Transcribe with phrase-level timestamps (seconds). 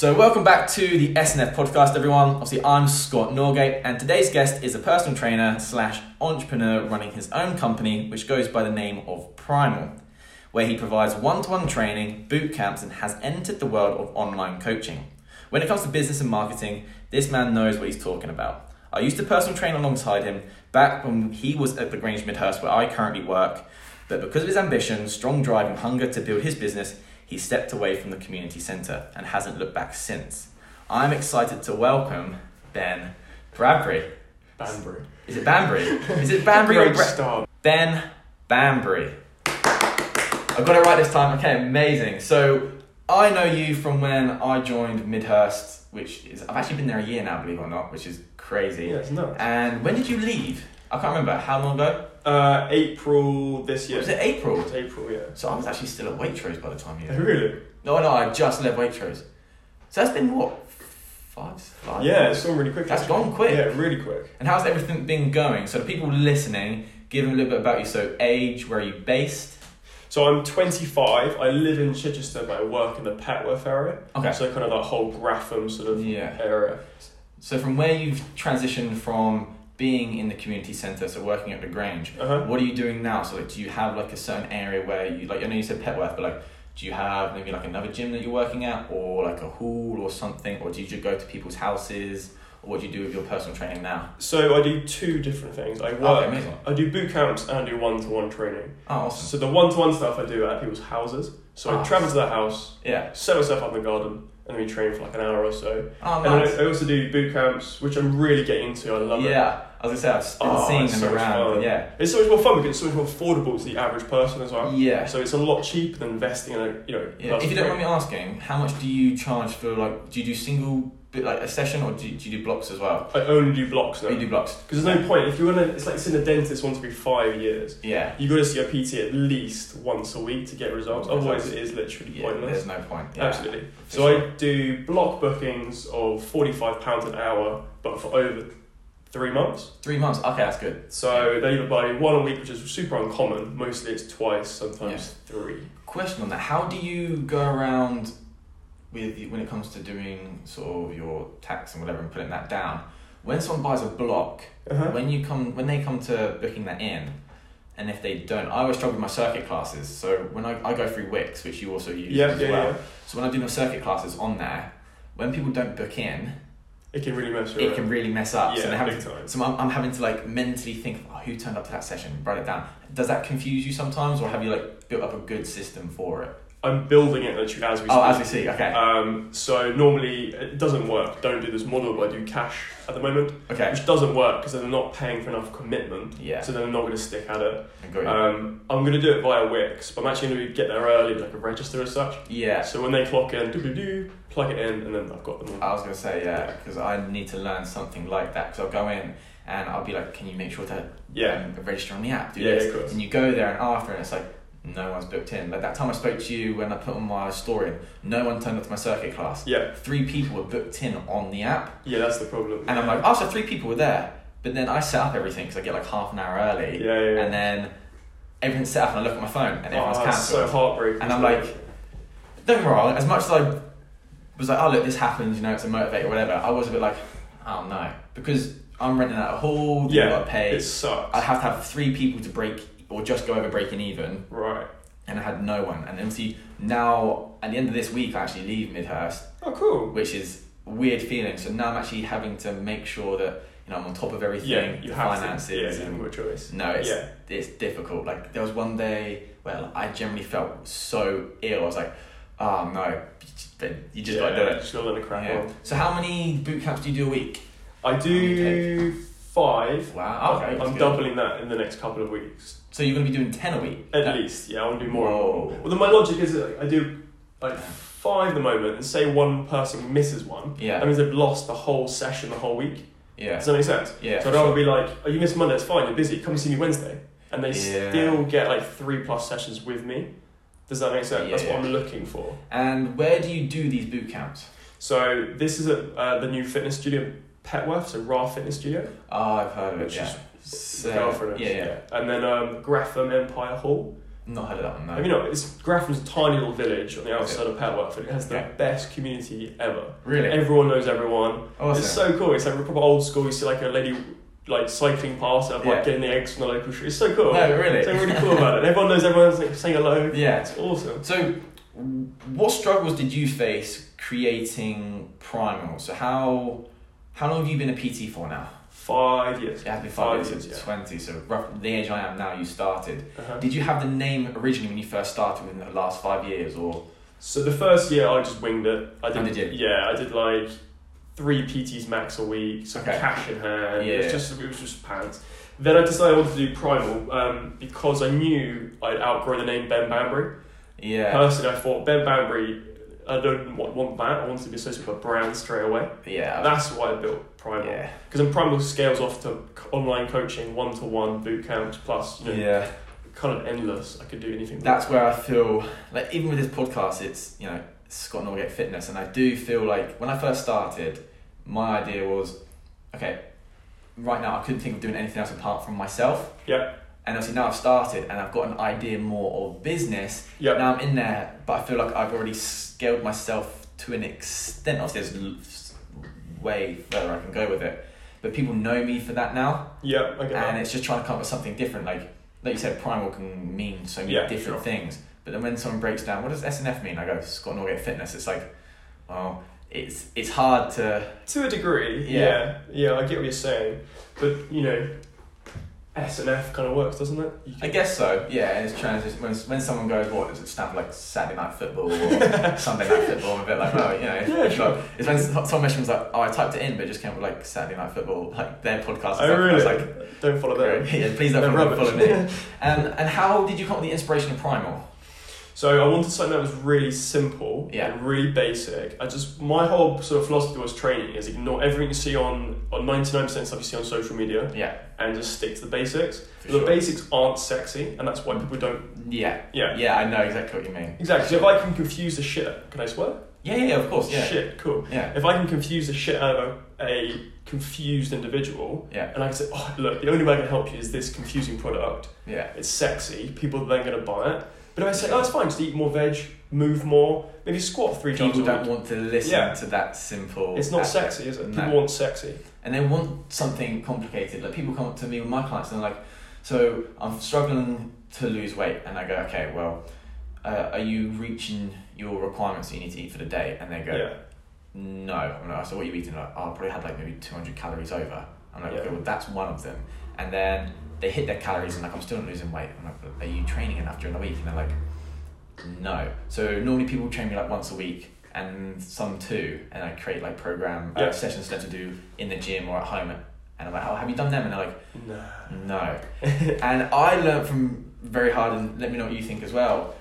[0.00, 2.30] So, welcome back to the SNF podcast, everyone.
[2.30, 7.30] Obviously, I'm Scott Norgate, and today's guest is a personal trainer slash entrepreneur running his
[7.32, 9.90] own company, which goes by the name of Primal,
[10.52, 14.16] where he provides one to one training, boot camps, and has entered the world of
[14.16, 15.04] online coaching.
[15.50, 18.72] When it comes to business and marketing, this man knows what he's talking about.
[18.94, 22.62] I used to personal train alongside him back when he was at the Grange Midhurst,
[22.62, 23.64] where I currently work,
[24.08, 27.72] but because of his ambition, strong drive, and hunger to build his business, he stepped
[27.72, 30.48] away from the community centre and hasn't looked back since.
[30.88, 32.36] I'm excited to welcome
[32.72, 33.14] Ben
[33.54, 34.04] Bradbury.
[34.58, 35.02] Banbury.
[35.28, 35.82] Is it Banbury?
[36.20, 37.46] Is it Banbury or Bra-.
[37.62, 38.10] Ben
[38.48, 39.14] Banbury.
[39.46, 41.38] I got it right this time.
[41.38, 42.18] Okay, amazing.
[42.18, 42.72] So
[43.08, 47.04] I know you from when I joined Midhurst, which is I've actually been there a
[47.04, 48.86] year now, believe it or not, which is crazy.
[48.86, 49.36] Yeah, it's nuts.
[49.38, 50.66] And when did you leave?
[50.90, 51.36] I can't remember.
[51.38, 52.06] How long ago?
[52.24, 53.98] Uh, April this year.
[53.98, 54.60] Was it April?
[54.60, 55.20] It's April, yeah.
[55.34, 57.06] So I was actually still at Waitrose by the time you.
[57.10, 57.60] Oh, really?
[57.84, 59.22] No, no, I just left Waitrose.
[59.88, 62.04] So that's been what five, five.
[62.04, 62.88] Yeah, it's gone really quick.
[62.88, 63.22] That's actually.
[63.24, 63.52] gone quick.
[63.52, 64.34] Yeah, really quick.
[64.40, 65.66] And how's everything been going?
[65.68, 67.86] So the people listening, give them a little bit about you.
[67.86, 69.56] So age, where are you based?
[70.10, 71.36] So I'm 25.
[71.38, 73.98] I live in Chichester, but I work in the Petworth area.
[74.16, 74.32] Okay.
[74.32, 76.36] So kind of that whole Graffham sort of Yeah.
[76.40, 76.80] area.
[77.40, 81.66] So from where you've transitioned from being in the community centre, so working at the
[81.66, 82.42] Grange, Uh-huh.
[82.46, 83.22] what are you doing now?
[83.22, 85.42] So like, do you have like a certain area where you like?
[85.42, 86.42] I know you said Petworth, but like,
[86.76, 89.96] do you have maybe like another gym that you're working at, or like a hall
[90.00, 93.04] or something, or do you just go to people's houses, or what do you do
[93.04, 94.10] with your personal training now?
[94.18, 95.80] So I do two different things.
[95.80, 96.26] I work.
[96.28, 96.52] amazing.
[96.66, 98.70] I do boot camps and I do one-to-one training.
[98.88, 99.26] Oh, awesome.
[99.26, 101.30] So the one-to-one stuff I do at people's houses.
[101.54, 101.80] So Ah.
[101.80, 103.12] I travel to their house, Yeah.
[103.14, 105.52] set myself up in the garden, and then we train for like an hour or
[105.52, 105.90] so.
[106.02, 106.58] Oh, And nice.
[106.58, 108.92] I, I also do boot camps, which I'm really getting into.
[108.94, 109.30] I love it.
[109.30, 111.62] Yeah, As I was gonna say I've been Oh, seeing them so around.
[111.62, 111.90] Yeah.
[111.98, 114.42] It's so much more fun because it's so much more affordable to the average person
[114.42, 114.72] as well.
[114.74, 115.06] Yeah.
[115.06, 117.12] So it's a lot cheaper than investing in a you know.
[117.18, 117.36] Yeah.
[117.36, 120.10] If you don't mind me asking, how much do you charge for like?
[120.10, 122.70] Do you do single bit like a session, or do you, do you do blocks
[122.70, 123.10] as well?
[123.14, 124.10] I only do blocks now.
[124.10, 124.54] You do blocks.
[124.54, 125.64] Because there's no point if you want to.
[125.70, 127.78] It's like seeing a dentist once every five years.
[127.82, 128.14] Yeah.
[128.18, 131.08] You got to see a PT at least once a week to get results.
[131.10, 132.22] Otherwise, it is literally Yeah.
[132.30, 132.64] pointless.
[132.64, 133.08] There's no point.
[133.16, 133.24] Yeah.
[133.26, 133.66] Absolutely.
[133.88, 134.22] So sure.
[134.22, 138.46] I do block bookings of forty five pounds an hour, but for over
[139.10, 139.72] three months.
[139.82, 140.20] Three months.
[140.20, 140.92] Okay, that's good.
[140.92, 143.56] So they either buy one a week, which is super uncommon.
[143.56, 145.62] Mostly it's twice, sometimes three.
[145.86, 148.12] Question on that: How do you go around
[148.92, 152.48] with when it comes to doing sort of your tax and whatever and putting that
[152.48, 152.82] down?
[153.22, 154.90] When someone buys a block, Uh-huh.
[154.92, 157.12] when you come when they come to booking that in,
[157.76, 159.88] and if they don't, I always struggle with my circuit classes.
[159.88, 162.64] So when I, I go through Wix, which you also use Yeah, as yeah, well.
[162.72, 162.76] yeah.
[163.06, 164.72] So when I do my circuit classes on there,
[165.16, 166.32] when people don't book in,
[166.92, 168.56] It can really mess it can really mess up.
[168.56, 169.28] so, Yeah, have big to- time.
[169.28, 172.10] so I'm, I'm having to like mentally think, oh, who turned up to that session?
[172.24, 172.66] Write it down.
[172.94, 176.22] Does that confuse you sometimes, or have you like built up a good system for
[176.24, 176.34] it?
[176.62, 178.10] I'm building it literally as we Oh, speak.
[178.10, 178.48] as we see.
[178.50, 178.70] Okay.
[178.72, 181.22] Um, so normally it doesn't work.
[181.22, 182.56] Don't do this model, but I do cash
[182.86, 183.70] at the moment, okay.
[183.70, 186.20] which doesn't work because they're not paying for enough commitment.
[186.20, 186.42] Yeah.
[186.42, 187.66] So they're not going to stick at it.
[187.88, 188.06] Agreed.
[188.06, 190.82] Um, I'm going to do it via Wix, but I'm actually going to get there
[190.82, 192.14] early, like a register as such.
[192.28, 192.60] yeah.
[192.60, 195.44] So when they clock in, do do do, plug it in, and then I've got
[195.46, 195.62] them.
[195.62, 198.48] I was gonna say yeah, because I need to learn something like that.
[198.52, 199.14] Because I'll go in
[199.46, 201.46] and I'll be like, can you make sure to Yeah.
[201.56, 202.34] um, register on the app?
[202.34, 202.66] Do Yeah, this.
[202.66, 202.92] of course.
[202.92, 204.24] And you go there and after, and it's like
[204.64, 205.50] no one's booked in.
[205.50, 207.72] Like that time I spoke to you when I put on my story,
[208.02, 209.46] no one turned up to my circuit class.
[209.46, 212.64] Yeah, Three people were booked in on the app, yeah, that's the problem.
[212.68, 214.14] and I'm like, oh, so three people were there.
[214.42, 217.00] But then I set up everything because I get like half an hour early, yeah,
[217.00, 217.10] yeah.
[217.14, 217.20] yeah.
[217.22, 217.70] and then
[218.42, 220.46] everything's set up, and I look at my phone, and oh, everyone's oh, it's so
[220.46, 221.02] heartbreaking.
[221.02, 221.44] And I'm like,
[222.46, 223.60] don't get me wrong, as much as I
[224.38, 226.70] was like, oh look, this happens, you know, it's a motivator, whatever, I was a
[226.70, 226.96] bit like,
[227.46, 227.92] oh no.
[228.14, 230.52] Because I'm renting out a hall, yeah, got to pay.
[230.56, 231.14] it sucks.
[231.14, 234.66] I have to have three people to break, or just go over breaking even, right.
[235.06, 235.84] and I had no one.
[235.88, 239.52] And then see, now, at the end of this week, I actually leave Midhurst, Oh,
[239.52, 239.90] cool.
[239.92, 241.36] which is a weird feeling.
[241.38, 244.22] So now I'm actually having to make sure that, you know, I'm on top of
[244.22, 245.48] everything, Yeah, you the have finances.
[245.48, 245.54] to.
[245.54, 246.52] Yeah, you have and- no choice.
[246.52, 247.08] no, it's Yeah.
[247.28, 248.04] it's difficult.
[248.04, 251.62] Like there was one day well I generally felt so ill.
[251.62, 251.92] I was like,
[252.40, 253.00] oh no,
[253.94, 254.60] you just yeah, gotta do it.
[254.60, 255.40] Just gotta let it crack Yeah.
[255.40, 255.54] on.
[255.62, 257.42] So how many boot camps do you do a week?
[257.84, 258.94] I do
[259.40, 259.94] five.
[259.94, 260.40] Wow.
[260.42, 260.56] Okay.
[260.56, 262.60] that's I'm doubling that in the next couple of weeks.
[262.70, 263.86] So you're gonna be doing ten a week.
[263.92, 265.08] At That- least, yeah, I want to do more.
[265.08, 265.56] Whoa.
[265.60, 266.98] Well, then my logic is that I do
[267.42, 270.78] like five at the moment, and say one person misses one, Yeah.
[270.78, 272.86] that means they've lost the whole session, the whole week.
[273.18, 273.36] Yeah.
[273.36, 273.92] Does that make sense?
[274.02, 274.22] Yeah.
[274.22, 276.50] So I'd rather be like, oh, you missed Monday, it's fine, you're busy, come see
[276.50, 276.98] me Wednesday.
[277.32, 277.90] And they Yeah.
[277.90, 279.98] still get like three plus sessions with me.
[280.68, 281.24] Does that make sense?
[281.24, 281.56] Yeah, That's what.
[281.56, 282.36] I'm looking for.
[282.50, 284.46] And where do you do these boot camps?
[284.78, 287.12] So this is at uh, the new fitness studio
[287.44, 288.88] Petworth, so Ra Fitness Studio.
[289.10, 289.84] Oh, I've heard of it.
[289.84, 290.12] Which Yeah.
[290.44, 291.40] is So, girlfriend.
[291.40, 291.78] yeah, yeah.
[291.92, 293.96] And then um, Graffham Empire Hall.
[294.26, 294.86] Not heard of that one.
[294.86, 294.92] No.
[294.94, 298.06] Have you know, it's Graffham's a tiny little village on the outside of Petworth, and
[298.06, 298.50] it has the Okay.
[298.56, 299.84] best community ever.
[300.04, 300.28] really?
[300.28, 301.48] Everyone knows everyone.
[301.58, 301.82] Awesome.
[301.82, 302.34] It's so cool.
[302.34, 303.24] It's like proper old school.
[303.24, 303.96] You see like a lady
[304.46, 305.84] like cycling past, and, like Yeah.
[305.84, 306.88] getting the eggs from the local street.
[306.88, 307.32] It's so cool.
[307.32, 307.78] No, really.
[307.78, 308.58] It's really cool about it.
[308.58, 310.10] And everyone knows everyone's like saying hello.
[310.14, 310.40] Yeah.
[310.40, 311.02] It's awesome.
[311.02, 311.34] So,
[312.34, 315.78] what struggles did you face creating Primal?
[315.78, 316.64] So how
[317.12, 318.48] how long have you been a PT for now?
[318.70, 319.60] Five years.
[319.62, 320.64] It has been five, Five years, years, yeah.
[320.64, 320.98] twenty.
[320.98, 323.04] So rough, the age I am now, you started.
[323.18, 323.38] Uh-huh.
[323.38, 326.56] Did you have the name originally when you first started within the last five years,
[326.56, 326.84] or
[327.18, 328.88] So the first year I just winged it.
[329.02, 329.32] I did.
[329.34, 329.52] did?
[329.54, 330.48] Yeah, I did like
[331.16, 332.98] three PTs max a week, some Okay.
[332.98, 333.82] cash in hand.
[333.82, 333.96] It Yeah.
[334.04, 335.22] was just it was just pants.
[335.58, 339.44] Then I decided I wanted to do primal um, because I knew I'd outgrown the
[339.46, 340.36] name Ben Banbury.
[340.78, 342.62] yeah, Personally, I thought Ben Banbury.
[343.10, 344.20] I don't want, want that.
[344.20, 345.88] I wanted to be associated with a brand straight away.
[346.06, 347.66] yeah, That's why I built Primal.
[347.66, 349.38] yeah, Because then Primal scales off to
[349.72, 352.70] online coaching, one to one boot camps, plus you know, yeah.
[353.14, 353.98] kind of endless.
[354.00, 354.60] I could do anything.
[354.60, 358.88] That's where I feel like even with this podcast, it's you know Scott Norgate Fitness,
[358.88, 361.04] and I do feel like when I first started,
[361.46, 362.38] my idea was,
[362.94, 363.20] okay,
[363.96, 366.32] right now I couldn't think of doing anything else apart from myself.
[366.46, 366.74] Yeah.
[367.06, 370.28] And obviously now I've started and I've got an idea more of business.
[370.38, 370.58] Yeah.
[370.58, 372.34] Now I'm in there, but I feel like I've already
[372.80, 374.80] scaled myself to an extent.
[374.80, 375.74] Obviously, there's
[376.40, 377.84] way further I can go with it,
[378.22, 380.56] but people know me for that now, Yeah, get and that.
[380.62, 381.84] it's just trying to come up with something different.
[381.84, 382.10] Like,
[382.42, 384.60] like you said, primal can mean so many Yeah, different sure.
[384.62, 384.98] things.
[385.26, 386.96] But then when someone breaks down, what does SNF mean?
[386.96, 388.14] I go Scott Norgate Fitness.
[388.14, 388.54] It's like,
[389.10, 392.20] well, it's it's hard to To a degree, Yeah.
[392.20, 392.58] yeah.
[392.72, 393.80] yeah, I get what you're saying,
[394.18, 394.88] but you know,
[395.96, 397.32] S and F kind of works, doesn't it?
[397.62, 398.56] I guess so, yeah.
[398.56, 401.52] And it's transition when when someone goes, "What does it stand for?" Like Saturday night
[401.54, 403.38] football or Sunday night football.
[403.38, 404.14] I'm a bit like, oh, you know.
[404.14, 404.70] Yeah, it's, sure.
[404.70, 407.10] like, it's when someone mentions like, "Oh, I typed it in, but it just came
[407.10, 408.86] up with like Saturday night football." Like their podcast.
[408.86, 409.20] Oh and stuff.
[409.20, 409.54] I really?
[409.54, 410.86] was like, don't follow them.
[410.92, 412.04] yeah, please don't follow, follow me.
[412.08, 412.28] and
[412.62, 414.86] um, and how did you come up with the inspiration of Primal?
[415.54, 417.92] So I wanted something that was really simple Yeah.
[417.92, 418.96] and really basic.
[419.00, 422.62] I just my whole sort of philosophy was training is ignore everything you see on
[422.72, 425.54] on ninety nine percent of stuff you see on social media Yeah, and just stick
[425.56, 426.22] to the basics.
[426.40, 428.82] for the basics aren't sexy, and that's why people don't.
[429.08, 430.96] Yeah, Yeah, yeah, I know exactly what you mean.
[430.98, 431.28] exactly.
[431.28, 433.14] So if I can confuse the shit, can I swear?
[433.42, 434.84] Yeah, yeah, of course, yeah, Shit, cool.
[434.92, 439.22] yeah, If I can confuse the shit out of a, a confused individual, yeah, and
[439.24, 441.58] I can say, oh look, the only way I can help you is this confusing
[441.58, 442.08] product.
[442.26, 442.48] yeah.
[442.56, 443.30] It's sexy.
[443.34, 444.44] People are then going to buy it.
[444.80, 446.16] But if I say, oh, it's fine, just eat more veg,
[446.50, 448.70] move more, maybe squat three times People a don't week.
[448.70, 449.54] want to listen Yeah.
[449.54, 450.56] to that simple.
[450.56, 451.12] It's not aspect.
[451.12, 451.48] sexy, is it?
[451.48, 451.54] No.
[451.62, 452.34] People want sexy.
[452.64, 454.42] and they want something complicated.
[454.42, 455.98] Like people come up to me with my clients and they're like,
[456.42, 459.84] "So I'm struggling to lose weight," and I go, "Okay, well,
[460.44, 463.70] uh, are you reaching your requirements that you need to eat for the day?" And
[463.72, 464.12] they go, Yeah.
[464.74, 467.12] "No." I'm like, "So what are you eating?" Like, oh, I probably had like maybe
[467.20, 468.24] 200 calories over.
[468.54, 468.80] I'm like, Yeah.
[468.80, 469.76] "Okay, well that's one of them."
[470.18, 473.28] And then they hit their calories and like, "I'm still not losing weight." I'm like,
[473.28, 474.70] "Are you training enough during the week?" And they're like,
[475.80, 478.10] "No." So normally people train me like once a week.
[478.32, 482.28] And some two, and I create like program uh, sessions for them to do in
[482.28, 484.44] the gym or at home, and I'm like, oh, have you done them?
[484.44, 485.66] And they're like, Nah.
[485.66, 486.00] no.
[486.62, 489.94] and I learned from very hard, and let me know what you think as well,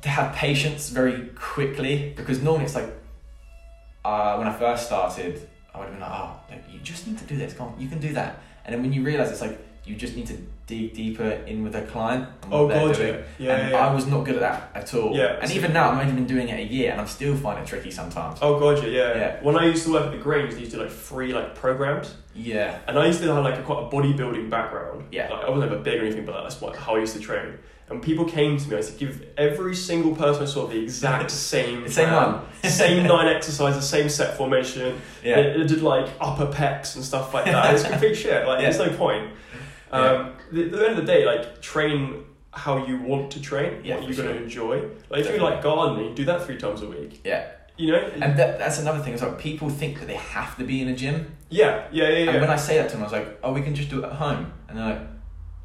[0.00, 2.90] to have patience very quickly because normally it's like,
[4.06, 6.40] uh, when I first started, I would have been like, oh,
[6.72, 8.40] you just need to do this, come on, you can do that.
[8.64, 10.36] And then when you realize it's like, you just need to
[10.66, 13.22] dig deeper in with a client Oh, God, yeah.
[13.38, 13.86] Yeah, and yeah.
[13.88, 15.16] I was not good at that at all.
[15.16, 17.64] Yeah, and even now, I've only been doing it a year, and I'm still finding
[17.64, 18.38] it tricky sometimes.
[18.42, 19.16] Oh, God, yeah, yeah.
[19.16, 19.42] Yeah.
[19.42, 21.54] When I used to work at the Grange, they used to do like free like
[21.54, 22.14] programs.
[22.34, 25.06] Yeah, And I used to have like a quite a bodybuilding background.
[25.10, 25.30] Yeah.
[25.30, 27.58] Like, I wasn't ever big or anything, but that's what, how I used to train.
[27.90, 30.82] And people came to me, I used to give every single person I saw the
[30.82, 32.44] exact same the same plan, one.
[32.70, 34.98] same nine exercises, same set formation.
[35.22, 35.42] Yeah.
[35.42, 37.74] They, they did like upper pecs and stuff like that.
[37.74, 38.46] It's complete shit.
[38.46, 39.32] Like, there's no point.
[39.92, 43.80] Um, the- At the end of the day, like, train how you want to train,
[43.84, 44.82] Yeah, what you're going to enjoy.
[45.10, 47.20] Like, if you like gardening, do that three times a week.
[47.24, 47.46] Yeah.
[47.78, 48.10] You know?
[48.20, 49.14] And that, that's another thing.
[49.14, 52.16] Is like people think that they have to be in a gym, yeah, yeah, yeah,
[52.24, 52.40] and yeah.
[52.40, 54.04] when I say that to them, I was like, "Oh, we can just do it
[54.04, 55.00] at home," and they're like,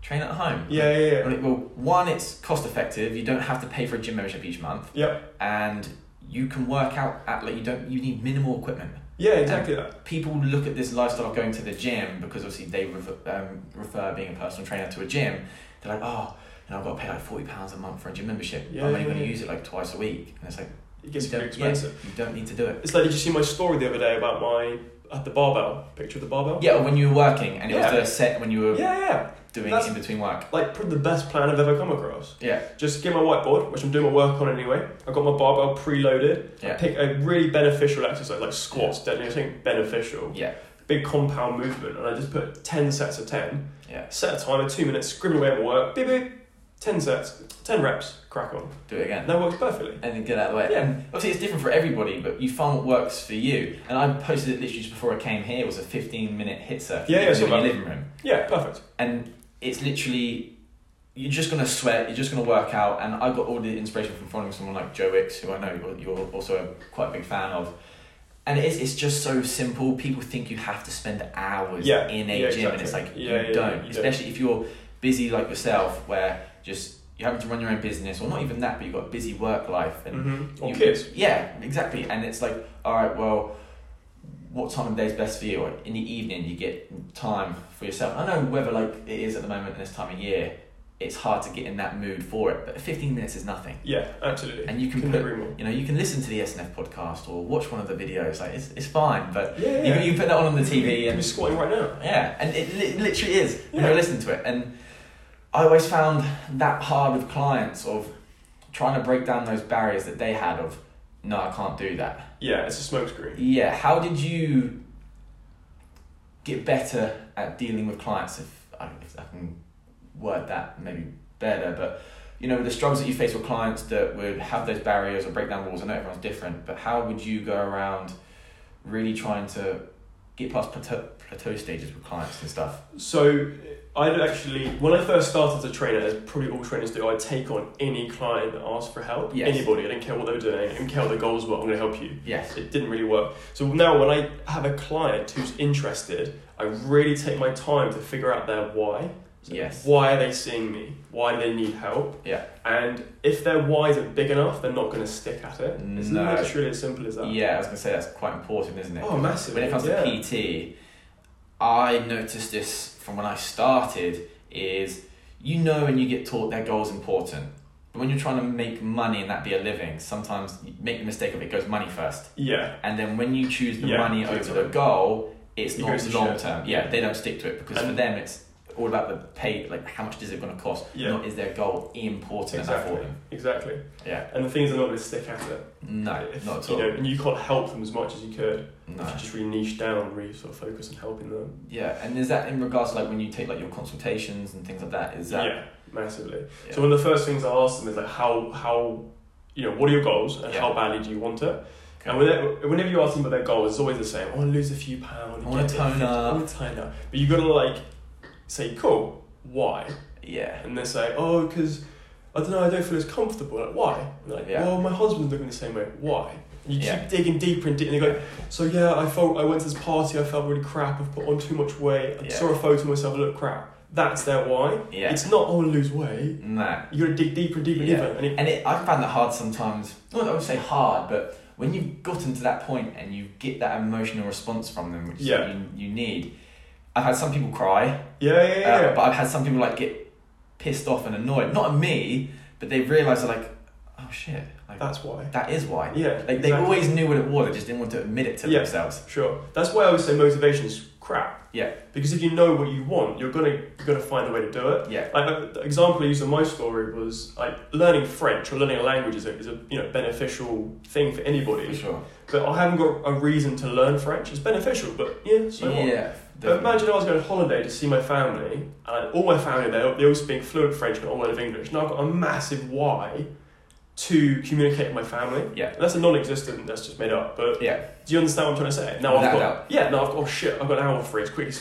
[0.01, 1.25] "Train at home." yeah, yeah, yeah.
[1.27, 3.13] Like, well, one, it's cost effective.
[3.15, 5.35] You don't have to pay for a gym membership each month, Yep.
[5.41, 5.87] and
[6.29, 7.91] you can work out at like you don't.
[7.91, 8.91] You need minimal equipment.
[9.17, 10.05] Yeah, exactly that.
[10.05, 13.61] People look at this lifestyle of going to the gym because obviously they refer, um,
[13.75, 15.45] refer being a personal trainer to a gym.
[15.81, 16.35] They're like, oh,
[16.67, 18.67] you know, I've got to pay like forty pounds a month for a gym membership.
[18.71, 19.29] Yeah, I'm only yeah, going to yeah.
[19.29, 20.69] use it like twice a week, and it's like
[21.03, 22.05] It gets very don't- yeah, expensive.
[22.05, 22.81] you don't need to do it.
[22.83, 24.77] It's like, did you see my story the other day about my
[25.11, 26.59] had the barbell picture of the barbell.
[26.61, 29.29] Yeah, when you were working and it was the set when you were yeah, yeah.
[29.53, 30.51] Doing That's- in between work.
[30.53, 32.35] Like probably the best plan I've ever come across.
[32.39, 34.85] Yeah, Just get my whiteboard, which I'm doing my work on anyway.
[35.07, 36.49] I've got my barbell preloaded.
[36.63, 40.31] I yeah, pick a really beneficial exercise like squats, deadlift, I think beneficial.
[40.35, 40.53] yeah,
[40.87, 43.67] Big compound movement, and I just put 10 sets of 10.
[43.89, 44.07] yeah.
[44.09, 46.31] Set a timer, two minutes, scribble away at my work, beep beep,
[46.79, 48.69] 10 sets, 10 reps, crack on.
[48.87, 49.25] Do it again.
[49.27, 49.93] That works perfectly.
[49.93, 50.67] and then get out of the way.
[50.71, 50.81] Yeah.
[50.83, 53.79] And obviously, it's different for everybody, but you find what works for you.
[53.89, 55.59] And I posted it literally just before I came here.
[55.59, 58.05] It was a 15 minute HIIT circuit Yeah, yeah, in your living room.
[58.23, 58.81] Yeah, perfect.
[58.99, 60.57] And it's literally,
[61.15, 63.01] you're just going to sweat, you're just going to work out.
[63.01, 65.95] And I got all the inspiration from following someone like Joe Wicks, who I know
[65.99, 67.73] you're, also a quite a big fan of.
[68.45, 69.95] And it's, it's just so simple.
[69.95, 73.11] People think you have to spend hours Yeah, in a yeah, gym, and it's like,
[73.15, 73.75] Yeah, you don't.
[73.77, 73.89] you don't.
[73.89, 74.65] Especially if you're
[75.01, 78.59] busy like yourself, where just you're having to run your own business, or not even
[78.61, 80.05] that, but you've got a busy work life.
[80.05, 80.63] And Mm-hmm.
[80.63, 81.09] Or you- kids.
[81.13, 82.09] Yeah, exactly.
[82.09, 83.57] And it's like, all right, well,
[84.57, 85.57] what time of day is best for you?
[85.61, 88.17] Or in the evening, you get time for yourself.
[88.17, 90.57] I know whether like it is at the moment in this time of year,
[90.99, 92.65] it's hard to get in that mood for it.
[92.65, 94.65] But 15 minutes is nothing, Yeah, absolutely.
[94.67, 97.43] and you can Couldn't put, you know, you can listen to the SNF podcast or
[97.45, 98.39] watch one of the videos.
[98.39, 100.01] Like it's, it's fine, but Yeah, you, yeah.
[100.01, 101.91] you can put that on on the TV You're and squatting right now.
[102.03, 103.85] yeah, and it li- literally is Yeah.
[103.85, 104.41] you're listening to it.
[104.43, 104.75] And
[105.53, 106.25] I always found
[106.57, 108.07] that hard with clients of
[108.73, 110.79] trying to break down those barriers that they had of
[111.23, 112.37] no, I can't do that.
[112.39, 113.35] Yeah, it's a smokescreen.
[113.37, 114.83] Yeah, how did you
[116.43, 118.39] get better at dealing with clients?
[118.39, 119.55] If I, if I can
[120.19, 121.05] word that maybe
[121.39, 122.01] better, but
[122.39, 125.31] you know the struggles that you face with clients that would have those barriers or
[125.31, 125.81] break down walls.
[125.81, 128.13] I know everyone's different, but how would you go around
[128.85, 129.81] really trying to
[130.35, 132.81] get past plateau, plateau stages with clients and stuff?
[132.97, 133.51] So
[133.97, 137.19] I'd actually, when I first started as a trainer, as probably all trainers do, I'd
[137.19, 139.35] take on any client that asked for help.
[139.35, 139.55] Yes.
[139.55, 141.55] Anybody, I didn't care what they were doing, I didn't care what their goals were,
[141.55, 142.11] I'm going to help you.
[142.23, 142.55] Yes.
[142.57, 143.33] It didn't really work.
[143.55, 147.99] So now when I have a client who's interested, I really take my time to
[147.99, 149.09] figure out their why.
[149.41, 149.85] So Yes.
[149.85, 150.93] Why are they seeing me?
[151.09, 152.21] Why do they need help?
[152.25, 152.45] Yeah.
[152.65, 155.81] And if their why isn't big enough, they're not going to stick at it.
[155.97, 156.35] It's No.
[156.35, 157.27] literally as simple as that.
[157.27, 159.03] Yeah, I was gonna say that's quite important, isn't it?
[159.03, 159.61] Oh, massively.
[159.61, 160.03] when it comes yeah.
[160.03, 160.75] to PT,
[161.59, 165.05] I noticed this from when I started is
[165.41, 167.45] you know when you get taught that goal is important.
[167.93, 170.99] But when you're trying to make money and that be a living, sometimes you make
[170.99, 172.25] the mistake of it goes money first.
[172.35, 172.75] Yeah.
[172.83, 176.37] And then when you choose the Yeah, money over the goal, it's It not long
[176.37, 176.67] term.
[176.67, 178.43] Yeah, they don't stick to it because for them it's
[178.77, 180.85] all about the pay, like how much is it going to cost?
[180.93, 181.09] Yeah.
[181.11, 182.95] Not is their goal important enough for Exactly.
[183.03, 183.15] them.
[183.31, 183.79] Exactly.
[184.05, 184.27] Yeah.
[184.33, 185.65] And the things are not going to stick at it.
[185.89, 186.81] No, If, not at you all.
[186.81, 188.67] know, and you can't help them as much as you could.
[188.87, 189.03] no.
[189.03, 191.59] If you just really niche down and really sort of focus on helping them.
[191.69, 194.65] Yeah, and is that in regards to like when you take like your consultations and
[194.65, 195.15] things like that?
[195.17, 196.45] Is that yeah, massively.
[196.67, 196.75] Yeah.
[196.75, 199.05] So one of the first things I ask them is like, how how
[199.55, 200.59] you know what are your goals and Yeah.
[200.61, 201.63] how badly do you want it?
[202.05, 204.29] And whenever, whenever you ask them about their goals, it's always the same.
[204.29, 205.43] I want to lose a few pounds.
[205.45, 206.93] I wanna get tone fit, I up." want to tone up.
[207.11, 207.75] But you've got to like
[208.47, 209.23] say, cool.
[209.43, 209.89] Why?
[210.23, 211.85] yeah, And they say, oh, because
[212.35, 213.59] I don't know, I don't feel as comfortable.
[213.65, 214.05] Like, why?
[214.25, 214.63] And like, Yeah.
[214.65, 215.85] well, my husband's looking the same way.
[216.01, 216.31] Why?
[216.65, 216.99] And you Yeah.
[216.99, 219.69] keep digging deeper and deeper, and they go, so yeah, I felt I went to
[219.69, 222.29] this party, I felt really crap, I've put on too much weight, I Yeah.
[222.33, 223.73] saw a photo of myself, I look crap.
[223.93, 224.77] That's their why.
[224.91, 226.43] yeah, It's not, I want to lose weight.
[226.43, 226.81] nah.
[226.91, 227.95] You got to dig deeper and deeper and Yeah.
[228.01, 228.17] deeper.
[228.17, 229.95] And it, And it, I found that hard sometimes.
[230.13, 233.61] Not I would say hard, but when you've gotten to that point and you get
[233.61, 235.47] that emotional response from them, which Yeah.
[235.53, 236.33] you, you need.
[236.97, 238.75] I've had some people cry, yeah, yeah, yeah.
[238.87, 240.11] uh, but I've had some people like get
[240.57, 241.53] pissed off and annoyed.
[241.53, 243.55] Not at me, but they realise like,
[243.99, 245.23] oh shit, like That's why.
[245.31, 245.93] that is why.
[245.95, 246.21] Yeah.
[246.27, 247.47] Like they always knew what it was.
[247.47, 248.59] They just didn't want to admit it to Yeah.
[248.59, 249.03] themselves.
[249.07, 249.41] Sure.
[249.53, 251.47] That's why I always say motivation is crap.
[251.53, 251.71] Yeah.
[251.93, 254.51] Because if you know what you want, you're gonna you're gonna find a way to
[254.51, 254.91] do it.
[254.91, 255.07] Yeah.
[255.13, 258.83] Like the example I used in my story was like learning French or learning a
[258.83, 261.67] language is a, is a you know beneficial thing for anybody.
[261.67, 262.03] For sure.
[262.31, 264.31] But I haven't got a reason to learn French.
[264.31, 265.85] It's beneficial, but yeah, so what?
[265.85, 266.13] yeah.
[266.39, 269.71] But imagine I was going on holiday to see my family, and all my family
[269.71, 271.71] they they all speak fluent French, not a word of English.
[271.71, 273.25] Now I've got a massive why
[273.97, 275.43] to communicate with my family.
[275.55, 275.73] Yeah.
[275.73, 276.67] And that's a non-existent.
[276.67, 277.35] That's just made up.
[277.35, 277.85] But Yeah.
[278.05, 278.99] do you understand what I'm trying to say?
[279.01, 279.65] Now I've got doubt.
[279.69, 279.89] yeah.
[279.89, 280.53] Now I've got oh shit.
[280.61, 281.23] I've got an hour free.
[281.23, 281.55] Let's quickly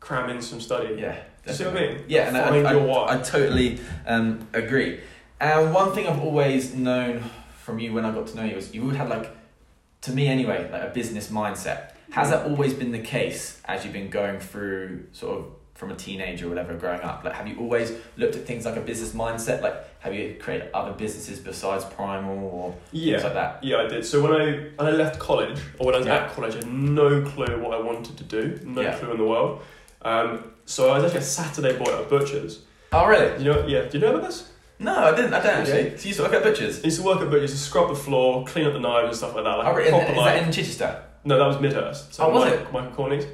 [0.00, 0.96] cram in some study.
[1.00, 1.16] Yeah.
[1.44, 2.04] Do you see what I mean?
[2.08, 2.74] Yeah, and I, I.
[2.74, 5.00] I, I totally um, agree.
[5.40, 7.22] And one thing I've always known
[7.56, 9.30] from you when I got to know you is you would have like,
[10.02, 11.92] to me anyway, like a business mindset.
[12.10, 15.46] Has that always been the case as you've been going through sort of
[15.78, 17.22] from a teenager or whatever growing up?
[17.24, 19.62] Like, have you always looked at things like a business mindset?
[19.62, 23.12] Like, have you created other businesses besides Primal or Yeah.
[23.12, 23.62] things like that?
[23.62, 24.04] Yeah, I did.
[24.04, 24.44] So when I
[24.76, 26.16] when I left college, or when I was Yeah.
[26.24, 28.96] at college, I had no clue what I wanted to do, no Yeah.
[28.96, 29.60] clue in the world.
[30.02, 32.60] Um, so I was actually a Saturday boy at a butcher's.
[32.92, 33.38] Oh, really?
[33.44, 33.82] You know, yeah.
[33.82, 34.48] Do you know about this?
[34.80, 35.32] No, I didn't.
[35.32, 35.90] I don't actually.
[35.96, 36.80] So you used to work at butchers.
[36.82, 39.16] I used to work at butchers, to scrub the floor, clean up the knives and
[39.16, 39.58] stuff like that.
[39.58, 39.88] Like Oh, really?
[39.88, 41.02] is like, that in Chichester?
[41.24, 42.14] No, that was Midhurst.
[42.14, 42.72] So Oh, was Mike, it?
[42.72, 43.26] Michael Corney's.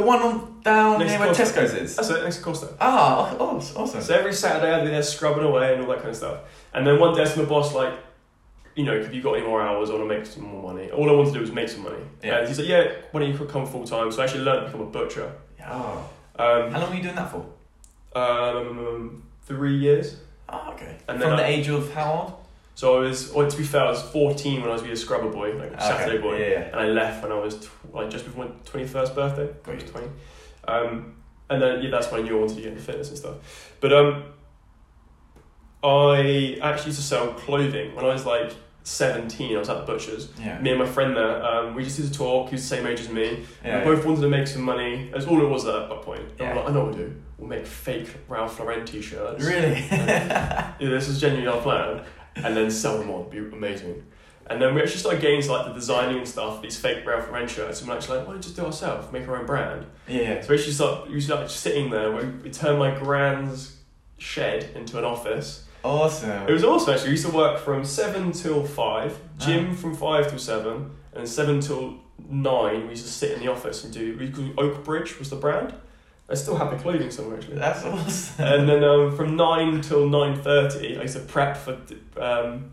[0.00, 1.96] The one on, down Next near where Tesco's is.
[1.96, 2.74] That's it, next to Costa.
[2.80, 4.00] Ah, oh, awesome.
[4.00, 6.40] So every Saturday I'd be there scrubbing away and all that kind of stuff.
[6.72, 7.92] And then one day to my boss, like,
[8.74, 9.90] you know, have you got any more hours?
[9.90, 10.90] I want to make some more money.
[10.90, 12.02] All I wanted to do was make some money.
[12.24, 12.38] Yeah.
[12.38, 14.10] And he said, yeah, why don't you come full time?
[14.10, 15.30] So I actually learned to become a butcher.
[15.66, 16.08] Oh.
[16.38, 17.44] Um, How long were you doing that for?
[18.18, 20.16] um, three years.
[20.48, 20.96] Oh, okay.
[21.08, 22.39] And From the I- age of how old?
[22.80, 24.96] So I was, well, to be fair, I was 14 when I was being a
[24.96, 26.38] scrubber boy, like a Saturday boy.
[26.38, 26.60] Yeah, yeah.
[26.68, 29.50] And I left when I was, tw- like, just before my 21st birthday.
[29.62, 30.06] Got I was 20.
[30.66, 31.16] Um,
[31.50, 33.74] and then, yeah, that's when I knew I wanted to get into fitness and stuff.
[33.80, 34.24] But um,
[35.84, 38.50] I actually used to sell clothing when I was like
[38.84, 39.54] 17.
[39.54, 40.30] I was at the butcher's.
[40.40, 40.58] Yeah.
[40.60, 42.48] Me and my friend there, um, we just used to talk.
[42.48, 43.44] He was the same age as me.
[43.62, 43.86] Yeah.
[43.86, 45.10] we both wanted to make some money.
[45.12, 46.22] That's all it was at that point.
[46.22, 46.50] And Yeah.
[46.52, 47.14] I'm like, I know what we'll do.
[47.36, 49.44] We'll make fake Ralph Lauren t-shirts.
[49.44, 49.84] Really?
[50.80, 52.02] Yeah, this is genuinely our plan.
[52.36, 53.28] And then sell them on.
[53.28, 54.04] Be amazing.
[54.48, 57.28] And then we actually started getting into like the designing and stuff, these fake Ralph
[57.28, 57.80] Lauren shirts.
[57.80, 59.86] And we're actually like, why don't we just do it ourselves, make our own brand?
[60.08, 60.40] yeah.
[60.40, 62.10] So we actually start, we started sitting there.
[62.10, 63.76] We, we turned my grand's
[64.18, 65.66] shed into an office.
[65.84, 66.48] Awesome.
[66.48, 67.08] It was awesome actually.
[67.08, 69.46] We used to work from seven till five, Ah.
[69.46, 72.82] gym from five till seven, and seven till nine.
[72.84, 74.16] We used to sit in the office and do.
[74.18, 75.74] We called Oak Bridge was the brand.
[76.30, 77.56] I still have the clothing somewhere actually.
[77.56, 78.44] That's awesome.
[78.44, 81.76] And then um, from nine till nine thirty, I used to prep for
[82.20, 82.70] um,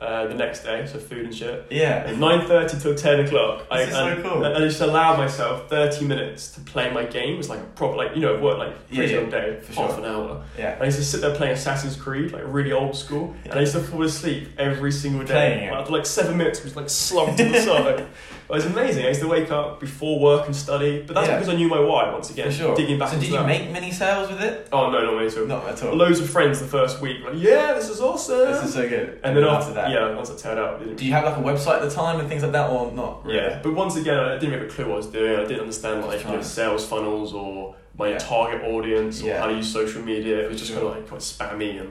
[0.00, 1.66] uh, the next day, so food and shit.
[1.70, 2.06] yeah.
[2.08, 4.44] And nine thirty till ten o'clock, I, This is so cool.
[4.44, 7.38] and I just allowed myself thirty minutes to play my game.
[7.38, 9.60] It's like a proper, like you know, I've worked like Yeah, pretty yeah, long day,
[9.60, 9.98] for half sure.
[9.98, 10.44] an hour.
[10.58, 10.72] Yeah.
[10.72, 13.60] And I used to sit there playing Assassin's Creed, like really old school, and I
[13.60, 15.32] used to fall asleep every single day.
[15.34, 15.72] Playing it.
[15.74, 18.06] After like seven minutes, I was like slumped to the side.
[18.50, 19.04] It was amazing.
[19.04, 21.36] I used to wake up before work and study, but that's Yeah.
[21.38, 22.10] because I knew my why.
[22.12, 22.74] Once again, For sure.
[22.76, 23.46] digging back so into did you that.
[23.46, 24.68] make many sales with it?
[24.72, 25.30] Oh no, not many.
[25.30, 25.94] So Not at all.
[25.94, 28.38] loads of friends the first week, like yeah, this is awesome.
[28.52, 29.20] This is so good.
[29.22, 31.36] and then after that, yeah, once it turned out, I didn't Do you have like
[31.36, 33.24] a website at the time and things like that, or not?
[33.24, 33.38] Really?
[33.38, 35.34] Yeah, but once again, I didn't have a clue what I was doing.
[35.38, 38.18] I didn't understand like you know, sales funnels or my Yeah.
[38.18, 39.40] target audience or Yeah.
[39.40, 40.38] how to use social media.
[40.40, 40.80] It was just Sure.
[40.80, 41.90] kind of like quite spammy and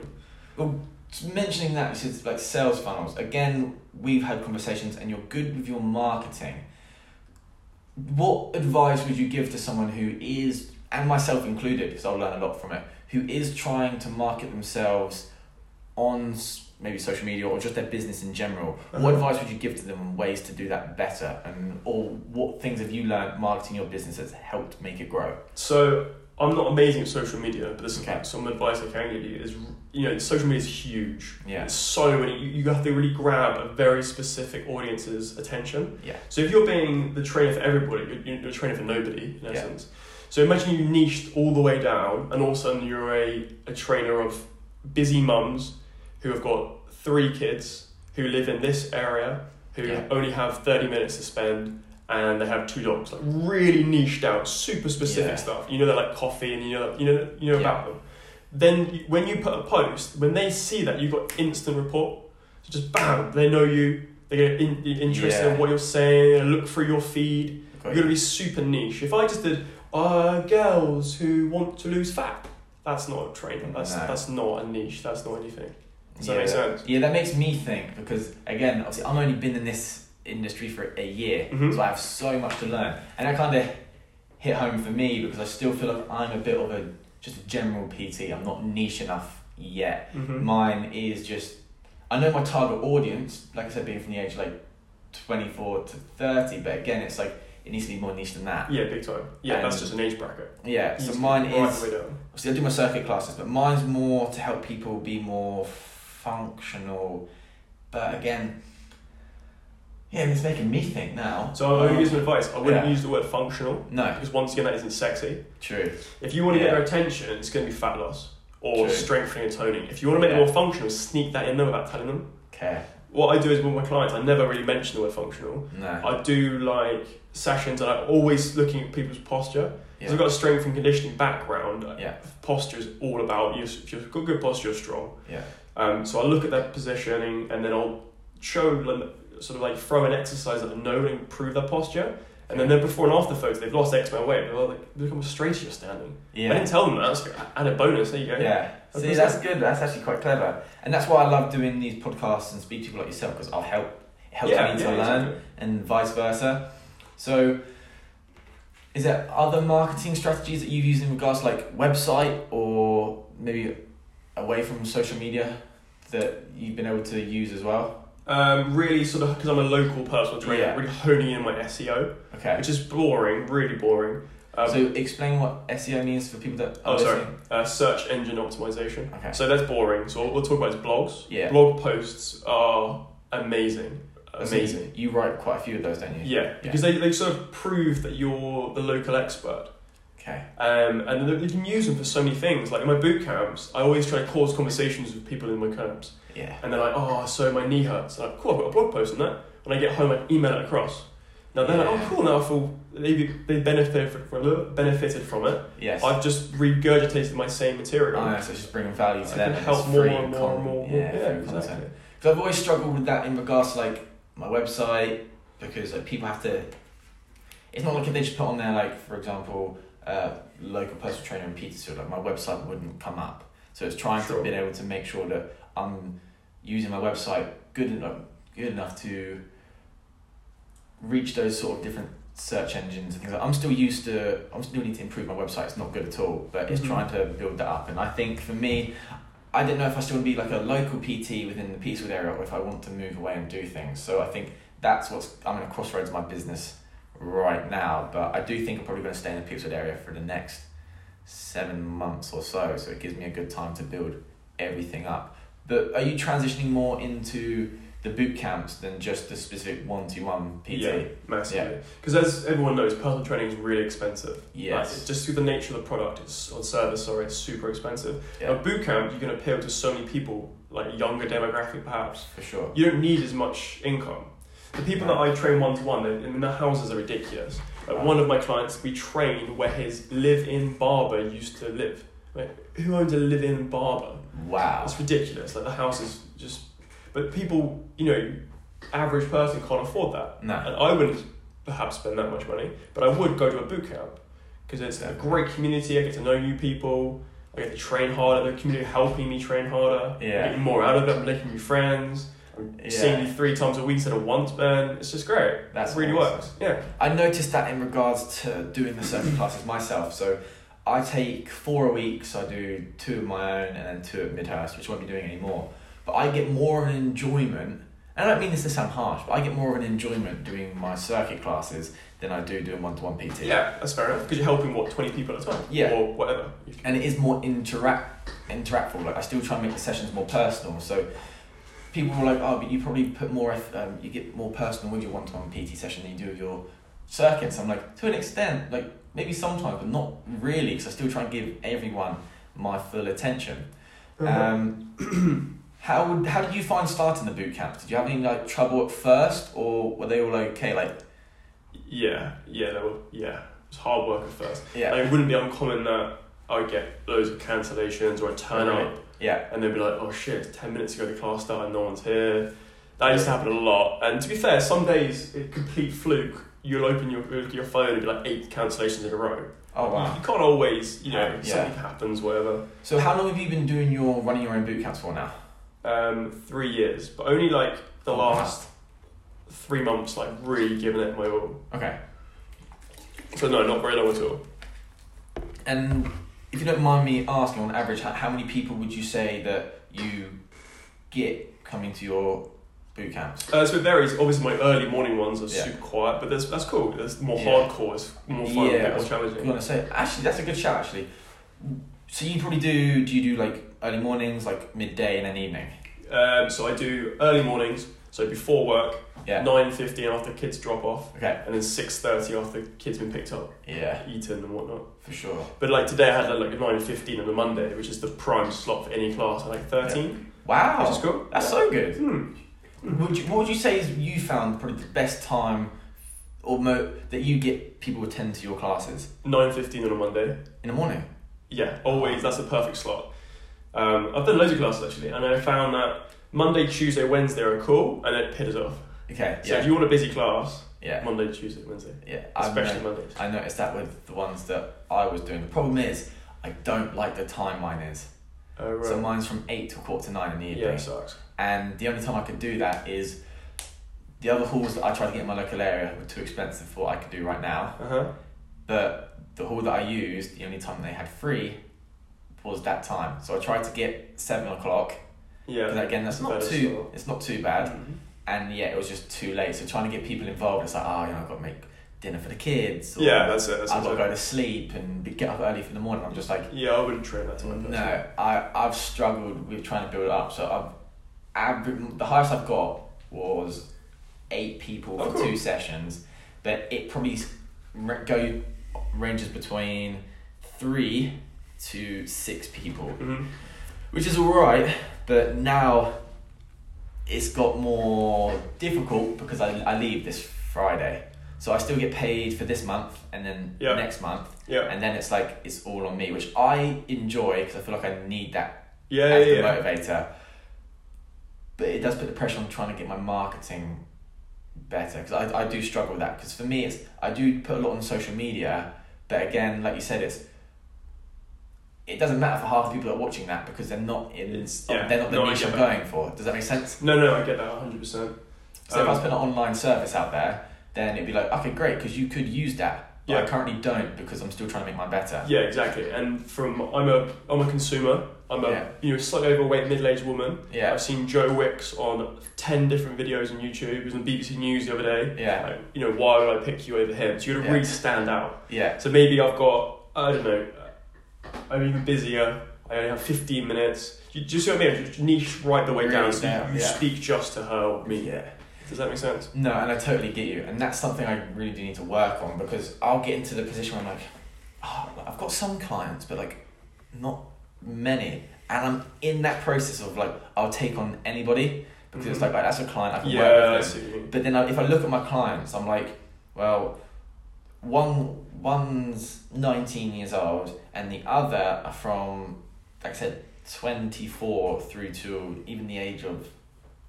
[0.56, 0.74] Well,
[1.34, 3.16] mentioning that, said like sales funnels.
[3.16, 6.54] Again, we've had conversations, and you're good with your marketing.
[8.14, 12.40] What advice would you give to someone who is, and myself included, because I'll learn
[12.40, 15.28] a lot from it, who is trying to market themselves
[15.96, 16.34] on
[16.82, 18.78] maybe social media or just their business in general?
[18.92, 19.08] What Uh-huh.
[19.14, 22.62] advice would you give to them on ways to do that better, and or what
[22.62, 25.36] things have you learned marketing your business has helped make it grow?
[25.54, 26.06] so.
[26.40, 28.18] I'm not amazing at social media, but there's Okay.
[28.22, 29.36] some advice I can give you.
[29.36, 29.54] Is
[29.92, 31.34] you know, social media is huge.
[31.46, 31.64] Yeah.
[31.64, 32.38] It's so many.
[32.38, 35.98] You, you have to really grab a very specific audience's attention.
[36.04, 36.16] Yeah.
[36.28, 39.44] So if you're being the trainer for everybody, you're, you're a trainer for nobody in
[39.44, 39.50] Yeah.
[39.58, 39.88] essence.
[40.30, 43.48] So imagine you niched all the way down, and all of a sudden you're a,
[43.66, 44.46] a trainer of
[44.94, 45.74] busy mums
[46.20, 49.40] who have got three kids who live in this area
[49.74, 50.04] who Yeah.
[50.10, 54.46] only have 30 minutes to spend and they have two dogs like really niched out
[54.48, 55.36] super specific Yeah.
[55.36, 57.60] stuff you know they're like coffee and you know you know you know Yeah.
[57.60, 58.00] about them
[58.52, 62.18] then when you put a post when they see that you've got instant report
[62.62, 65.52] so just bam they know you they get in, interested Yeah.
[65.54, 68.60] in what you're saying they look through your feed Got you're going to be super
[68.60, 69.02] niche.
[69.02, 72.46] If I just did uh, girls who want to lose fat,
[72.84, 73.72] that's not a training.
[73.72, 74.06] That's No.
[74.06, 75.02] that's not a niche.
[75.02, 75.74] That's not anything.
[76.18, 76.82] Does that yeah, make sense?
[76.86, 80.94] Yeah, that makes me think because again, obviously, I've only been in this industry for
[80.96, 81.74] a year, Mhm.
[81.74, 83.68] so I have so much to learn, and that kind of
[84.38, 86.88] hit home for me because I still feel like I'm a bit of a
[87.20, 88.30] just a general PT.
[88.32, 90.14] I'm not niche enough yet.
[90.14, 90.42] Mm-hmm.
[90.44, 91.56] Mine is just
[92.10, 94.52] I know my target audience, like I said, being from the age like
[95.26, 97.32] twenty four to thirty, but again, it's like
[97.64, 98.72] it needs to be more niche than that.
[98.72, 99.22] Yeah, big time.
[99.42, 100.50] Yeah, And- that's just an age bracket.
[100.64, 101.84] Yeah, You so mine right is
[102.32, 107.28] obviously I do my circuit classes, but mine's more to help people be more functional.
[107.90, 108.62] But again,
[110.10, 111.52] yeah, it's making me think now.
[111.54, 112.52] So I'm going to give you some advice.
[112.52, 112.90] I wouldn't yeah.
[112.90, 115.44] use the word functional No, because once again, that isn't sexy.
[115.60, 115.92] true.
[116.20, 116.70] If you want to Yeah.
[116.70, 118.94] get their attention, it's going to be fat loss or True.
[118.94, 119.84] strengthening and toning.
[119.88, 120.44] If you want to make Yeah.
[120.44, 122.26] them more functional, sneak that in there without telling them.
[122.52, 122.82] Okay.
[123.12, 125.68] What I do is with my clients, I never really mention the word functional.
[125.78, 126.00] No.
[126.04, 129.72] I do like sessions and I'm always looking at people's posture.
[129.98, 130.14] Because Yeah.
[130.14, 131.84] I've got a strength and conditioning background.
[131.98, 132.14] Yeah.
[132.42, 133.62] Posture is all about you.
[133.64, 135.12] If you've got good posture, you're strong.
[135.30, 135.42] Yeah.
[135.76, 138.02] Um, so I look at their positioning and then I'll
[138.40, 139.08] show like,
[139.40, 142.18] sort of like throw an exercise that I know and improve their posture.
[142.48, 144.40] And then their before and after photos, they've lost X amount of weight.
[144.46, 146.16] They're like, they become straighter you're standing.
[146.34, 147.14] I didn't tell them that.
[147.14, 148.10] That's added bonus.
[148.10, 148.38] There you go.
[148.38, 148.72] Yeah.
[148.92, 149.60] That's See, that's good.
[149.60, 152.86] That's actually quite clever, and that's why I love doing these podcasts and speak to
[152.86, 153.86] people like yourself because I'll help.
[154.32, 155.42] It helps yeah, me to yeah, learn, exactly.
[155.58, 156.72] and vice versa.
[157.16, 157.60] So,
[158.94, 163.76] is there other marketing strategies that you've used in regards to like website or maybe
[164.36, 165.56] away from social media
[166.10, 167.99] that you've been able to use as well?
[168.30, 170.74] Um, really sort of because I'm a local personal trainer, Yeah.
[170.76, 172.56] really honing in my SEO, Okay.
[172.56, 174.22] which is boring, really boring.
[174.56, 176.78] Um, so explain what SEO means for people that.
[176.84, 177.22] Oh, sorry.
[177.50, 179.12] uh, search engine optimization.
[179.18, 179.32] Okay.
[179.32, 180.08] So that's boring.
[180.08, 181.24] So what we'll talk about is blogs.
[181.28, 181.50] Yeah.
[181.50, 184.00] Blog posts are amazing.
[184.32, 184.92] So Amazing.
[184.94, 186.22] you write quite a few of those, don't you?
[186.24, 189.66] Yeah, because they, they sort of prove that you're the local expert.
[190.20, 190.42] Okay.
[190.58, 192.70] Um, and you can use them for so many things.
[192.70, 195.74] Like in my boot camps, I always try to cause conversations with people in my
[195.74, 196.12] camps.
[196.34, 196.56] Yeah.
[196.62, 198.18] And they're like, oh, so my knee hurts.
[198.18, 199.38] I'm like, cool, I've got a blog post on that.
[199.64, 201.04] When I get home, I email it across.
[201.54, 205.60] Now they're like, oh, cool, now I feel they, they benefited from, benefited from it.
[205.80, 206.04] Yes.
[206.04, 208.22] I've just regurgitated my same material.
[208.22, 209.54] Oh, so it's just bringing value to I them.
[209.54, 210.84] can help more and more and more.
[210.84, 211.20] and Yeah, more.
[211.22, 211.88] yeah free exactly.
[212.18, 214.06] Because I've always struggled with that in regards to like
[214.36, 215.24] my website
[215.58, 216.62] because like people have to.
[217.72, 219.78] It's not like if they just put on there like for example,
[220.10, 221.98] uh, local personal trainer in Petersfield.
[221.98, 223.44] Like my website wouldn't come up.
[223.72, 224.38] So it's trying Sure.
[224.38, 226.20] to be able to make sure that I'm
[226.62, 228.16] using my website good enough,
[228.56, 229.40] good enough to
[231.00, 233.32] reach those sort of different search engines and things.
[233.32, 234.40] Like I'm still used to.
[234.52, 235.66] I'm still need to improve my website.
[235.66, 236.86] It's not good at all, but it's Mhm.
[236.86, 237.88] trying to build that up.
[237.88, 238.94] And I think for me,
[239.52, 241.78] I didn't know if I still want to be like a local PT within the
[241.78, 244.00] Peacewood area or if I want to move away and do things.
[244.00, 246.76] So I think that's what's I'm in a crossroads of my business
[247.20, 248.08] right now.
[248.12, 250.20] But I do think I'm probably going to stay in the Peacewood area for the
[250.20, 250.62] next
[251.24, 252.76] seven months or so.
[252.76, 254.14] So it gives me a good time to build
[254.58, 255.36] everything up.
[255.66, 260.22] But are you transitioning more into the boot camps than just the specific one to
[260.22, 260.70] one PT?
[260.70, 261.78] Yeah, massively.
[262.00, 264.42] Because as everyone knows, personal training is really expensive.
[264.54, 264.98] Yes.
[264.98, 268.24] Like, just through the nature of the product, it's on service, sorry, it's super expensive.
[268.40, 268.54] Yeah.
[268.54, 272.24] Now, boot camp, you can appeal to so many people, like younger demographic perhaps.
[272.34, 272.72] For sure.
[272.74, 274.24] You don't need as much income.
[274.72, 277.60] The people that I train one to one, I mean, their houses are ridiculous.
[277.88, 282.04] Like one of my clients, we trained where his live-in barber used to live.
[282.34, 284.16] Like, who owns a live-in barber?
[284.46, 284.82] Wow.
[284.84, 285.54] It's ridiculous.
[285.54, 286.60] Like the house is just,
[287.12, 288.32] but people, you know,
[288.92, 290.42] average person can't afford that.
[290.44, 290.54] No.
[290.54, 291.24] And I wouldn't
[291.64, 294.20] perhaps spend that much money, but I would go to a boot camp
[294.66, 295.98] because it's a great community.
[295.98, 297.22] I get to know new people.
[297.56, 298.52] I get to train harder.
[298.52, 300.16] The community helping me train harder.
[300.20, 300.46] Yeah.
[300.46, 301.16] Getting more out of it.
[301.16, 302.28] I'm making new friends.
[302.82, 302.90] Yeah.
[302.90, 304.96] seeing you three times a week instead of once, man.
[304.98, 305.72] It's just great.
[305.74, 306.32] That really awesome.
[306.34, 306.50] works.
[306.60, 306.82] Yeah.
[307.00, 310.14] I noticed that in regards to doing the circuit classes myself.
[310.14, 310.38] So
[310.86, 314.22] I take four a week, so I do two of my own and then two
[314.22, 315.70] at Midhurst, which I won't be doing anymore.
[316.06, 317.82] But I get more of an enjoyment,
[318.16, 320.44] and I don't mean this to sound harsh, but I get more of an enjoyment
[320.44, 323.42] doing my circuit classes than I do doing one to one PT.
[323.44, 325.62] Yeah, that's fair enough because you're helping what twenty people at a time.
[325.70, 325.92] Yeah.
[325.92, 326.50] Or whatever.
[326.84, 329.04] and it is more interact interactful.
[329.04, 330.80] Like I still try and make the sessions more personal.
[330.80, 331.06] So
[331.92, 335.02] people were like, "Oh, but you probably put more, um, you get more personal with
[335.02, 336.64] your one-to-one PT session than you do with your
[337.06, 341.10] circuits." I'm like, to an extent, like maybe sometimes, but not really, because I still
[341.10, 342.16] try and give everyone
[342.54, 343.64] my full attention.
[344.20, 344.94] Um,
[345.80, 347.78] how would how did you find starting the boot camp?
[347.80, 350.74] Did you have any like trouble at first, or were they all okay?
[350.74, 350.98] Like,
[351.86, 353.38] Yeah, yeah, they were, yeah.
[353.38, 354.62] It was hard work at first.
[354.74, 358.34] yeah, Like, it wouldn't be uncommon that I would get loads of cancellations or I
[358.34, 358.82] turn Really?
[358.88, 361.72] up yeah, and they'd be like, oh shit, 10 minutes ago the class started and
[361.74, 362.54] no one's here.
[362.98, 364.00] That used to happen a lot.
[364.02, 368.00] And to be fair, some days, a complete fluke, you'll open your, your phone and
[368.00, 369.46] be like eight cancellations in a row.
[369.76, 370.14] oh wow.
[370.14, 371.54] you can't always, you know, Yeah.
[371.54, 372.66] something happens, whatever.
[372.82, 375.32] So how long have you been doing your running your own boot camps for now?
[375.84, 378.30] Um, three years, but only like the Oh, wow.
[378.32, 378.68] last
[379.48, 381.60] three months, like really giving it my all.
[381.74, 381.98] Okay.
[383.36, 384.40] So no, not very long at all.
[385.66, 386.10] And
[386.52, 389.42] if you don't mind me asking, on average, how, how many people would you say
[389.44, 390.30] that you
[391.10, 392.48] get coming to your
[392.94, 393.52] boot camps?
[393.52, 394.18] Uh, so it varies.
[394.18, 395.64] Obviously, my early morning ones are Yeah.
[395.64, 396.92] super quiet, but that's that's cool.
[396.92, 397.44] There's more Yeah.
[397.68, 397.94] hardcore.
[397.94, 399.40] It's more fun, Yeah, a I bit more challenging.
[399.42, 401.06] I'm gonna say actually that's a good shout actually.
[402.08, 405.66] So you probably do do you do like early mornings, like midday, and then evening?
[406.10, 408.96] Um, so I do early mornings, so before work,
[409.26, 409.42] Yeah.
[409.42, 411.40] nine fifteen after kids drop off, Okay.
[411.46, 414.82] and then six thirty after kids been picked up, Yeah, eaten and whatnot.
[415.00, 415.46] for sure.
[415.58, 418.50] But like today, I had like nine fifteen on a Monday, which is the prime
[418.50, 421.26] slot for any class, at like thirteen, Wow, which is cool.
[421.30, 421.50] that's Yeah.
[421.58, 421.96] so good.
[421.96, 422.34] Hmm.
[422.82, 425.70] Would you, what would you say is you found probably the best time,
[426.42, 430.30] or mo- that you get people attend to your classes Nine fifteen on a Monday.
[430.62, 431.04] in the morning?
[431.50, 432.22] Yeah, always.
[432.22, 433.12] That's a perfect slot.
[433.74, 437.60] Um, I've done loads of classes actually, and I found that Monday, Tuesday, Wednesday are
[437.60, 438.74] cool, and then it pitters off.
[439.10, 439.40] Okay.
[439.42, 439.60] So Yeah.
[439.60, 441.02] if you want a busy class, yeah.
[441.04, 442.24] Monday, Tuesday, Wednesday, Yeah.
[442.36, 443.12] I've especially no- Mondays.
[443.18, 445.40] I noticed that with the ones that I was doing.
[445.42, 446.10] The problem is,
[446.44, 448.06] I don't like the time mine is.
[448.58, 448.86] Oh, right.
[448.86, 450.64] So mine's from 8 till quarter to 9 in the evening.
[450.64, 451.16] yeah, sucks.
[451.38, 453.22] And the only time I could do that is
[454.20, 456.66] the other halls that I tried to get in my local area were too expensive
[456.68, 457.74] for what I could do right now.
[457.80, 458.04] Uh huh.
[458.66, 461.56] But the hall that I used, the only time they had free
[462.44, 463.20] was that time.
[463.22, 464.94] So I tried to get 7 o'clock.
[465.50, 465.66] Yeah.
[465.74, 467.68] But again, that's not too, it's not too bad.
[467.68, 467.94] Mhm.
[468.26, 469.54] and yeah, it was just too late.
[469.56, 471.56] So trying to get people involved, it's like, oh, you know, I've got to make
[472.00, 472.96] dinner for the kids.
[472.96, 473.58] or Yeah, that's it.
[473.58, 476.04] That's I've got to go to sleep and be, get up early for the morning.
[476.04, 477.72] I'm just like, Yeah, I wouldn't train that to my person.
[477.72, 480.30] no, I I've struggled with trying to build it up.
[480.32, 480.72] So
[481.36, 483.72] I've, aver- the highest I've got was
[484.30, 485.24] eight people Oh, for cool.
[485.32, 486.04] two sessions,
[486.44, 487.18] but it probably
[488.06, 488.40] go
[488.94, 490.04] ranges between
[490.58, 491.14] three
[491.70, 493.24] to six people, hmm
[493.90, 494.72] which is alright.
[495.10, 495.94] But now
[497.04, 501.02] it's got more difficult because I, I leave this Friday.
[501.40, 503.74] So I still get paid for this month and then Yeah.
[503.74, 504.70] next month Yeah.
[504.70, 507.84] and then it's like it's all on me, which I enjoy because I feel like
[507.86, 509.48] I need that Yeah, as yeah, the yeah.
[509.56, 510.06] motivator.
[511.56, 513.84] But it does put the pressure on trying to get my marketing
[514.54, 517.56] better because I, I do struggle with that because for me it's I do put
[517.58, 518.74] a lot on social media,
[519.08, 520.22] but again, like you said, it's
[521.90, 524.46] it doesn't matter for half the people that are watching that because they're not in
[524.68, 524.86] yeah.
[524.88, 526.10] they're not the No, niche I'm going for.
[526.16, 526.80] Does that make sense?
[526.82, 527.84] No, no, I get that 100%.
[527.86, 528.14] So
[528.68, 531.50] if I was Um, putting an online service out there, then it'd be like okay,
[531.50, 532.86] great because you could use that.
[533.06, 535.24] But I currently don't because I'm still trying to make mine better.
[535.26, 535.90] Yeah, exactly.
[535.90, 538.04] And from I'm a I'm a consumer.
[538.30, 538.64] I'm a Yeah.
[538.82, 540.38] you know slightly overweight middle aged woman.
[540.52, 540.72] Yeah.
[540.72, 543.78] I've seen Joe Wicks on ten different videos on YouTube.
[543.80, 545.20] He was on BBC News the other day.
[545.20, 545.42] Yeah.
[545.48, 547.18] Like, you know why would I pick you over him?
[547.18, 547.52] So you got to Yeah.
[547.54, 548.44] really stand out.
[548.48, 548.78] Yeah.
[548.78, 550.46] So maybe I've got I don't know.
[551.50, 552.40] I'm even busier.
[552.70, 554.00] I only have 15 minutes.
[554.12, 554.84] You, do you see what I mean?
[554.86, 556.12] Just niche right the way Really down.
[556.12, 556.66] So you, down, you yeah.
[556.66, 558.06] speak just to her or me.
[558.06, 558.28] Yeah.
[558.68, 559.28] Does that make sense?
[559.34, 562.22] No, and I totally get you, and that's something I really do need to work
[562.22, 564.02] on because I'll get into the position where I'm like,
[564.62, 566.46] oh, I've got some clients, but like,
[567.00, 567.24] not
[567.60, 572.22] many, and I'm in that process of like, I'll take on anybody because it's Mhm.
[572.22, 573.66] like, like that's a client I can Yeah, work with.
[573.66, 573.86] see Them.
[573.88, 574.10] what you mean.
[574.12, 575.88] But then I, if I look at my clients, I'm like,
[576.36, 576.78] well,
[577.60, 582.42] one one's 19 years old, and the other are from,
[582.82, 586.28] like I said, 24 through to even the age of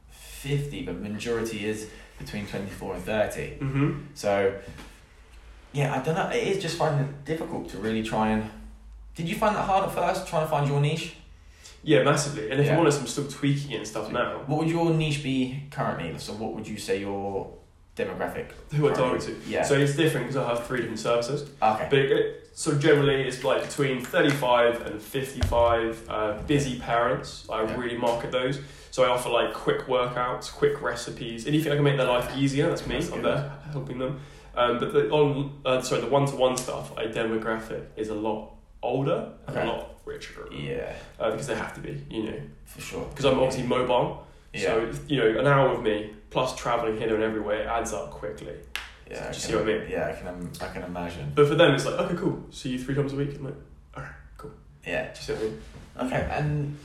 [0.10, 3.42] 50, but majority is between 24 and 30.
[3.42, 4.00] Mm-hmm.
[4.14, 4.54] So,
[5.74, 6.30] yeah, I don't know.
[6.30, 8.50] It is just finding it difficult to really try and.
[9.16, 11.16] Did you find that hard at first, trying to find your niche?
[11.84, 12.50] Yeah, massively.
[12.52, 12.74] And if Yeah.
[12.74, 14.44] I'm honest, I'm still tweaking it and stuff now.
[14.46, 16.18] What would your niche be currently?
[16.20, 17.52] So, what would you say your
[17.96, 18.52] demographic?
[18.74, 19.36] Who I target to.
[19.48, 19.64] Yeah.
[19.64, 21.50] So it's different because I have three different services.
[21.62, 21.88] okay.
[21.90, 27.48] But it, it, so generally, it's like between 35 and 55 uh, busy parents.
[27.50, 27.76] I Yeah.
[27.78, 28.60] really market those.
[28.92, 32.68] So I offer like quick workouts, quick recipes, anything I can make their life easier.
[32.70, 32.96] That's me.
[32.96, 33.26] That's I'm good.
[33.26, 34.20] there helping them.
[34.56, 38.14] Um, but the on uh, sorry, the one to one stuff, a demographic is a
[38.16, 39.66] lot older and Okay.
[39.66, 40.46] a lot richer.
[40.52, 42.42] yeah, Uh, because they have to be, you know.
[42.66, 43.06] for sure.
[43.10, 44.28] Because I'm obviously mobile.
[44.54, 44.62] Yeah.
[44.62, 48.56] So you know, an hour with me plus traveling here and everywhere adds up quickly.
[49.10, 49.16] yeah.
[49.16, 49.90] do I you can, see what I mean?
[49.90, 50.52] Yeah, I can.
[50.62, 51.32] I can imagine.
[51.36, 52.44] But for them, it's like okay, cool.
[52.52, 53.36] See you three times a week.
[53.36, 53.54] I'm like,
[53.96, 54.52] alright, cool.
[54.86, 55.12] Yeah.
[55.14, 55.62] Do you see what I mean?
[56.14, 56.78] Okay, and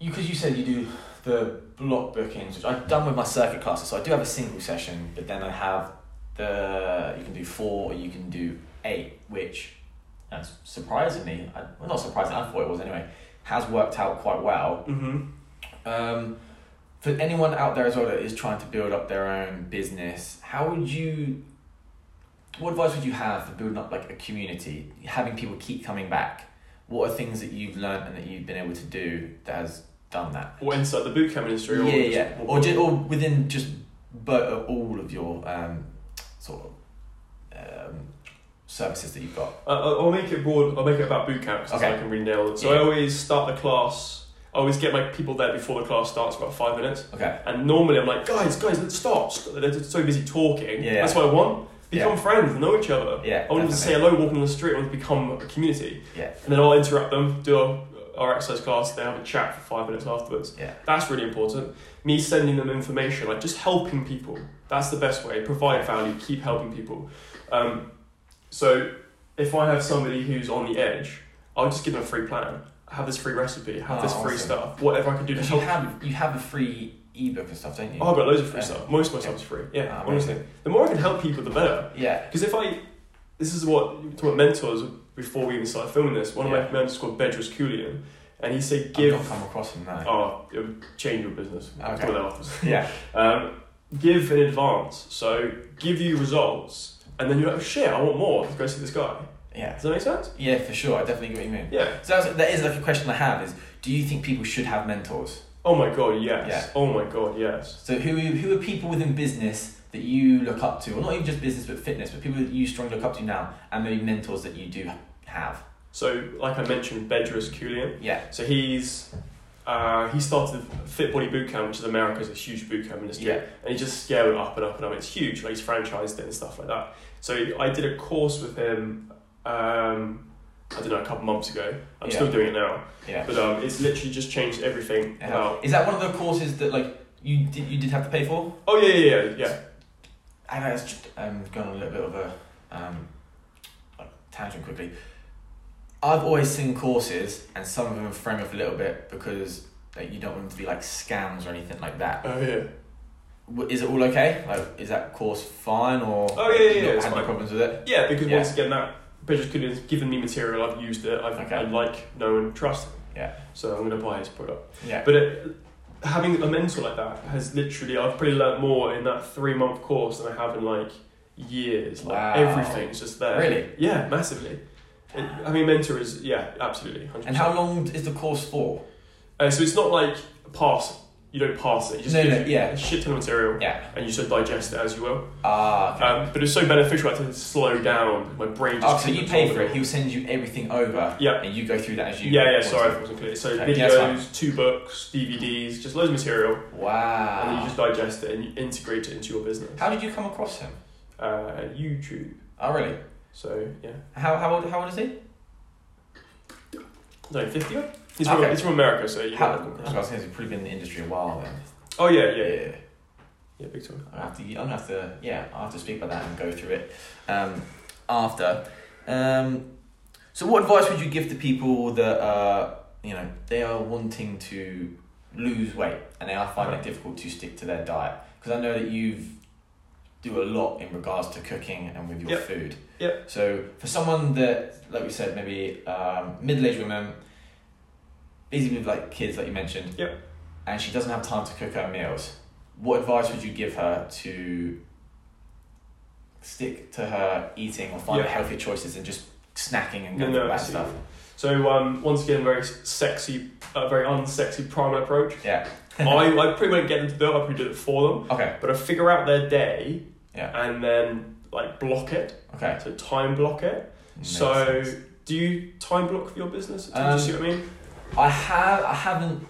[0.00, 0.88] you because you said you do
[1.24, 3.88] the block bookings, which I've done with my circuit classes.
[3.88, 5.92] So I do have a single session, but then I have
[6.36, 9.74] the you can do four or you can do eight, which
[10.64, 13.08] surprisingly, I, well not surprisingly, I thought it was anyway,
[13.44, 14.84] has worked out quite well.
[14.88, 15.30] Mm-hmm.
[15.88, 16.36] Um,
[17.00, 20.38] for anyone out there as well that is trying to build up their own business,
[20.42, 21.44] how would you?
[22.58, 26.10] What advice would you have for building up like a community, having people keep coming
[26.10, 26.50] back?
[26.88, 29.82] What are things that you've learned and that you've been able to do that has
[30.10, 30.56] done that?
[30.60, 31.78] Or inside the bootcamp industry.
[31.78, 33.68] yeah, just- yeah, or just, or within just
[34.24, 35.84] but all of your um,
[36.40, 37.94] sort of um,
[38.66, 39.52] services that you've got.
[39.66, 40.76] Uh, I'll make it broad.
[40.76, 41.94] I'll make it about boot camp because Okay.
[41.94, 42.58] I can really nail it.
[42.58, 42.80] So Yeah.
[42.80, 44.24] I always start the class.
[44.58, 47.06] I always get my people there before the class starts, about five minutes.
[47.14, 47.40] Okay.
[47.46, 49.32] And normally I'm like, guys, guys, let's stop.
[49.54, 50.82] They're just so busy talking.
[50.82, 50.94] Yeah.
[50.94, 51.68] That's what I want.
[51.90, 53.24] Become friends, know each other.
[53.24, 53.46] Yeah.
[53.48, 54.74] I want them to say hello walking on the street.
[54.74, 56.02] I want to become a community.
[56.16, 56.32] Yeah.
[56.42, 59.60] And then I'll interrupt them, do our, our exercise class, they have a chat for
[59.60, 60.56] five minutes afterwards.
[60.58, 60.74] Yeah.
[60.84, 61.76] That's really important.
[62.02, 64.40] Me sending them information, like just helping people.
[64.66, 65.40] That's the best way.
[65.42, 67.08] Provide value, keep helping people.
[67.52, 67.92] Um,
[68.50, 68.90] so
[69.36, 71.20] if I have somebody who's on the edge,
[71.56, 72.62] I'll just give them a free plan.
[72.90, 74.38] Have this free recipe, have Oh, this free awesome.
[74.38, 75.84] stuff, whatever I can do to Because you help.
[75.84, 78.00] have you have a free ebook and stuff, don't you?
[78.00, 78.64] Oh, I've got loads of free Yeah.
[78.66, 78.88] stuff.
[78.88, 79.64] Most of my stuff is free.
[79.72, 80.36] Yeah, Ah, honestly.
[80.64, 81.90] The more I can help people, the better.
[81.96, 82.24] Yeah.
[82.26, 82.78] Because if I,
[83.38, 84.82] this is what talk about mentors
[85.16, 86.34] before we even started filming this.
[86.34, 88.02] One of my mentors called Bedros Keuilian,
[88.40, 90.04] and he said, I've "Give not come across him now.
[90.08, 92.06] oh, it would change your business." We'll Okay.
[92.06, 92.50] that afterwards.
[92.64, 92.88] Yeah.
[93.14, 93.50] Um,
[93.98, 95.06] give in advance.
[95.10, 98.44] So give you results, and then you're like, oh, "Shit, I want more.
[98.44, 99.16] Let's go see this guy."
[99.58, 99.74] Yeah.
[99.74, 100.30] Does that make sense?
[100.38, 100.96] Yeah, for sure.
[100.96, 101.68] I definitely get what you mean.
[101.70, 102.00] Yeah.
[102.02, 104.66] So that's, that is like a question I have: is do you think people should
[104.66, 105.42] have mentors?
[105.64, 106.46] Oh my god, yes.
[106.48, 106.66] Yeah.
[106.74, 107.80] Oh my god, yes.
[107.82, 111.26] So who who are people within business that you look up to, or not even
[111.26, 114.00] just business but fitness, but people that you strongly look up to now, and maybe
[114.02, 114.90] mentors that you do
[115.26, 115.62] have?
[115.92, 117.98] So, like I mentioned, Bedros Keuilian.
[118.00, 118.30] Yeah.
[118.30, 119.14] So he's
[119.66, 123.42] uh, he started Fit Body Bootcamp, which is America's a huge bootcamp industry, Yeah.
[123.62, 124.92] and he just scaled it up and up and up.
[124.92, 126.94] It's huge, like he's franchised it and stuff like that.
[127.20, 129.12] So I did a course with him.
[129.48, 130.28] Um,
[130.76, 131.74] I don't know, a couple months ago.
[132.02, 132.14] I'm Yeah.
[132.14, 133.24] still doing it now, Yeah.
[133.26, 135.28] but um, it's literally just changed everything Yeah.
[135.28, 135.64] about.
[135.64, 138.24] Is that one of the courses that like you did you did have to pay
[138.26, 138.54] for?
[138.68, 139.56] Oh yeah, yeah, yeah, yeah.
[140.50, 142.32] I know it's just um, going a little bit of a
[142.70, 143.08] um,
[144.30, 144.90] tangent quickly.
[146.02, 150.12] I've always seen courses, and some of them frame up a little bit because like,
[150.12, 152.20] you don't want them to be like scams or anything like that.
[152.26, 153.64] Oh yeah.
[153.70, 154.44] Is it all okay?
[154.46, 157.24] Like, is that course fine, or Oh, yeah, yeah, yeah, had fine.
[157.24, 157.88] problems with it?
[157.88, 158.36] Yeah, because Yeah.
[158.36, 158.94] once again, that
[159.36, 160.62] Has given me material.
[160.70, 161.20] I've used it.
[161.22, 161.54] I've, Okay.
[161.56, 162.92] I like, know, and trust him.
[163.16, 163.34] Yeah.
[163.54, 164.76] So I'm going to buy his product.
[164.86, 165.02] Yeah.
[165.04, 165.56] But it,
[166.02, 169.82] having a mentor like that has literally, I've probably learnt more in that three month
[169.82, 170.90] course than I have in like
[171.36, 172.04] years.
[172.04, 172.34] Like Wow.
[172.34, 173.38] everything's just there.
[173.38, 173.68] Really?
[173.78, 174.60] Yeah, massively.
[175.14, 177.08] It, having a mentor is, yeah, absolutely.
[177.08, 177.26] 100%.
[177.26, 178.84] And how long is the course for?
[179.40, 180.16] Uh, so it's not like
[180.52, 180.98] pass,
[181.30, 181.98] you don't pass it.
[181.98, 182.68] You just No, no, yeah.
[182.68, 183.80] a shit ton of material Yeah.
[183.94, 185.28] and you should digest it as you will.
[185.44, 185.94] Ah.
[185.94, 186.04] okay.
[186.04, 188.34] Um, but it's so beneficial I had to slow down.
[188.38, 189.72] My brain just Oh, so you pay for it.
[189.72, 191.42] He'll send you everything over, Yeah.
[191.42, 192.30] and you go through that as you.
[192.30, 193.36] Yeah, yeah, sorry if it wasn't clear.
[193.36, 197.40] So Okay, yeah, videos, two books, DVDs, just loads of material, Wow.
[197.42, 199.70] and then you just digest it and you integrate it into your business.
[199.78, 200.70] How did you come across him?
[201.18, 202.32] Uh, YouTube.
[202.58, 202.96] Oh, really?
[203.34, 205.12] So yeah, How how old how old is he?
[207.30, 207.76] no, fifty.
[208.18, 208.50] He's from Okay.
[208.50, 209.76] he's from America, so you How, know.
[209.78, 211.54] I was going to say he's probably been in the industry a while then.
[212.00, 212.72] Oh yeah, yeah, yeah,
[213.58, 214.04] yeah, big time.
[214.12, 214.42] I have to.
[214.42, 215.16] I'm gonna have to.
[215.22, 216.92] Yeah, I have to speak about that and go through it
[217.28, 217.62] um,
[218.08, 218.66] after.
[219.06, 219.70] Um,
[220.32, 224.38] so, what advice would you give to people that uh, you know they are wanting
[224.50, 224.96] to
[225.36, 228.14] lose weight and they are finding it difficult to stick to their diet?
[228.40, 229.26] Because I know that you've
[230.20, 232.40] do a lot in regards to cooking and with your Yep.
[232.40, 232.74] food.
[232.98, 233.30] Yep.
[233.30, 237.12] So for someone that, like we said, maybe um, middle-aged women,
[238.50, 239.94] busy with like kids, like you mentioned.
[239.98, 240.18] Yep.
[240.66, 242.36] And she doesn't have time to cook her meals.
[242.80, 244.80] What advice would you give her to
[246.42, 248.28] stick to her eating or find Yeah.
[248.30, 249.22] healthier choices and just
[249.54, 250.88] snacking and No, going no, for that stuff?
[251.36, 255.34] So um, once again, very sexy, uh, very unsexy primal approach.
[255.44, 255.68] Yeah.
[255.98, 256.04] I,
[256.36, 257.28] I pretty won't get them to do it.
[257.28, 258.30] I probably do it for them.
[258.30, 258.56] Okay.
[258.60, 260.02] But I figure out their day
[260.34, 260.64] Yeah.
[260.66, 262.34] and then like block it.
[262.54, 262.78] Okay.
[262.82, 263.92] So time block it.
[264.16, 264.96] Makes so sense.
[265.24, 266.86] do you time block for your business?
[266.86, 267.70] Do you Um, see what I mean?
[268.16, 268.84] I have.
[268.84, 269.46] I haven't.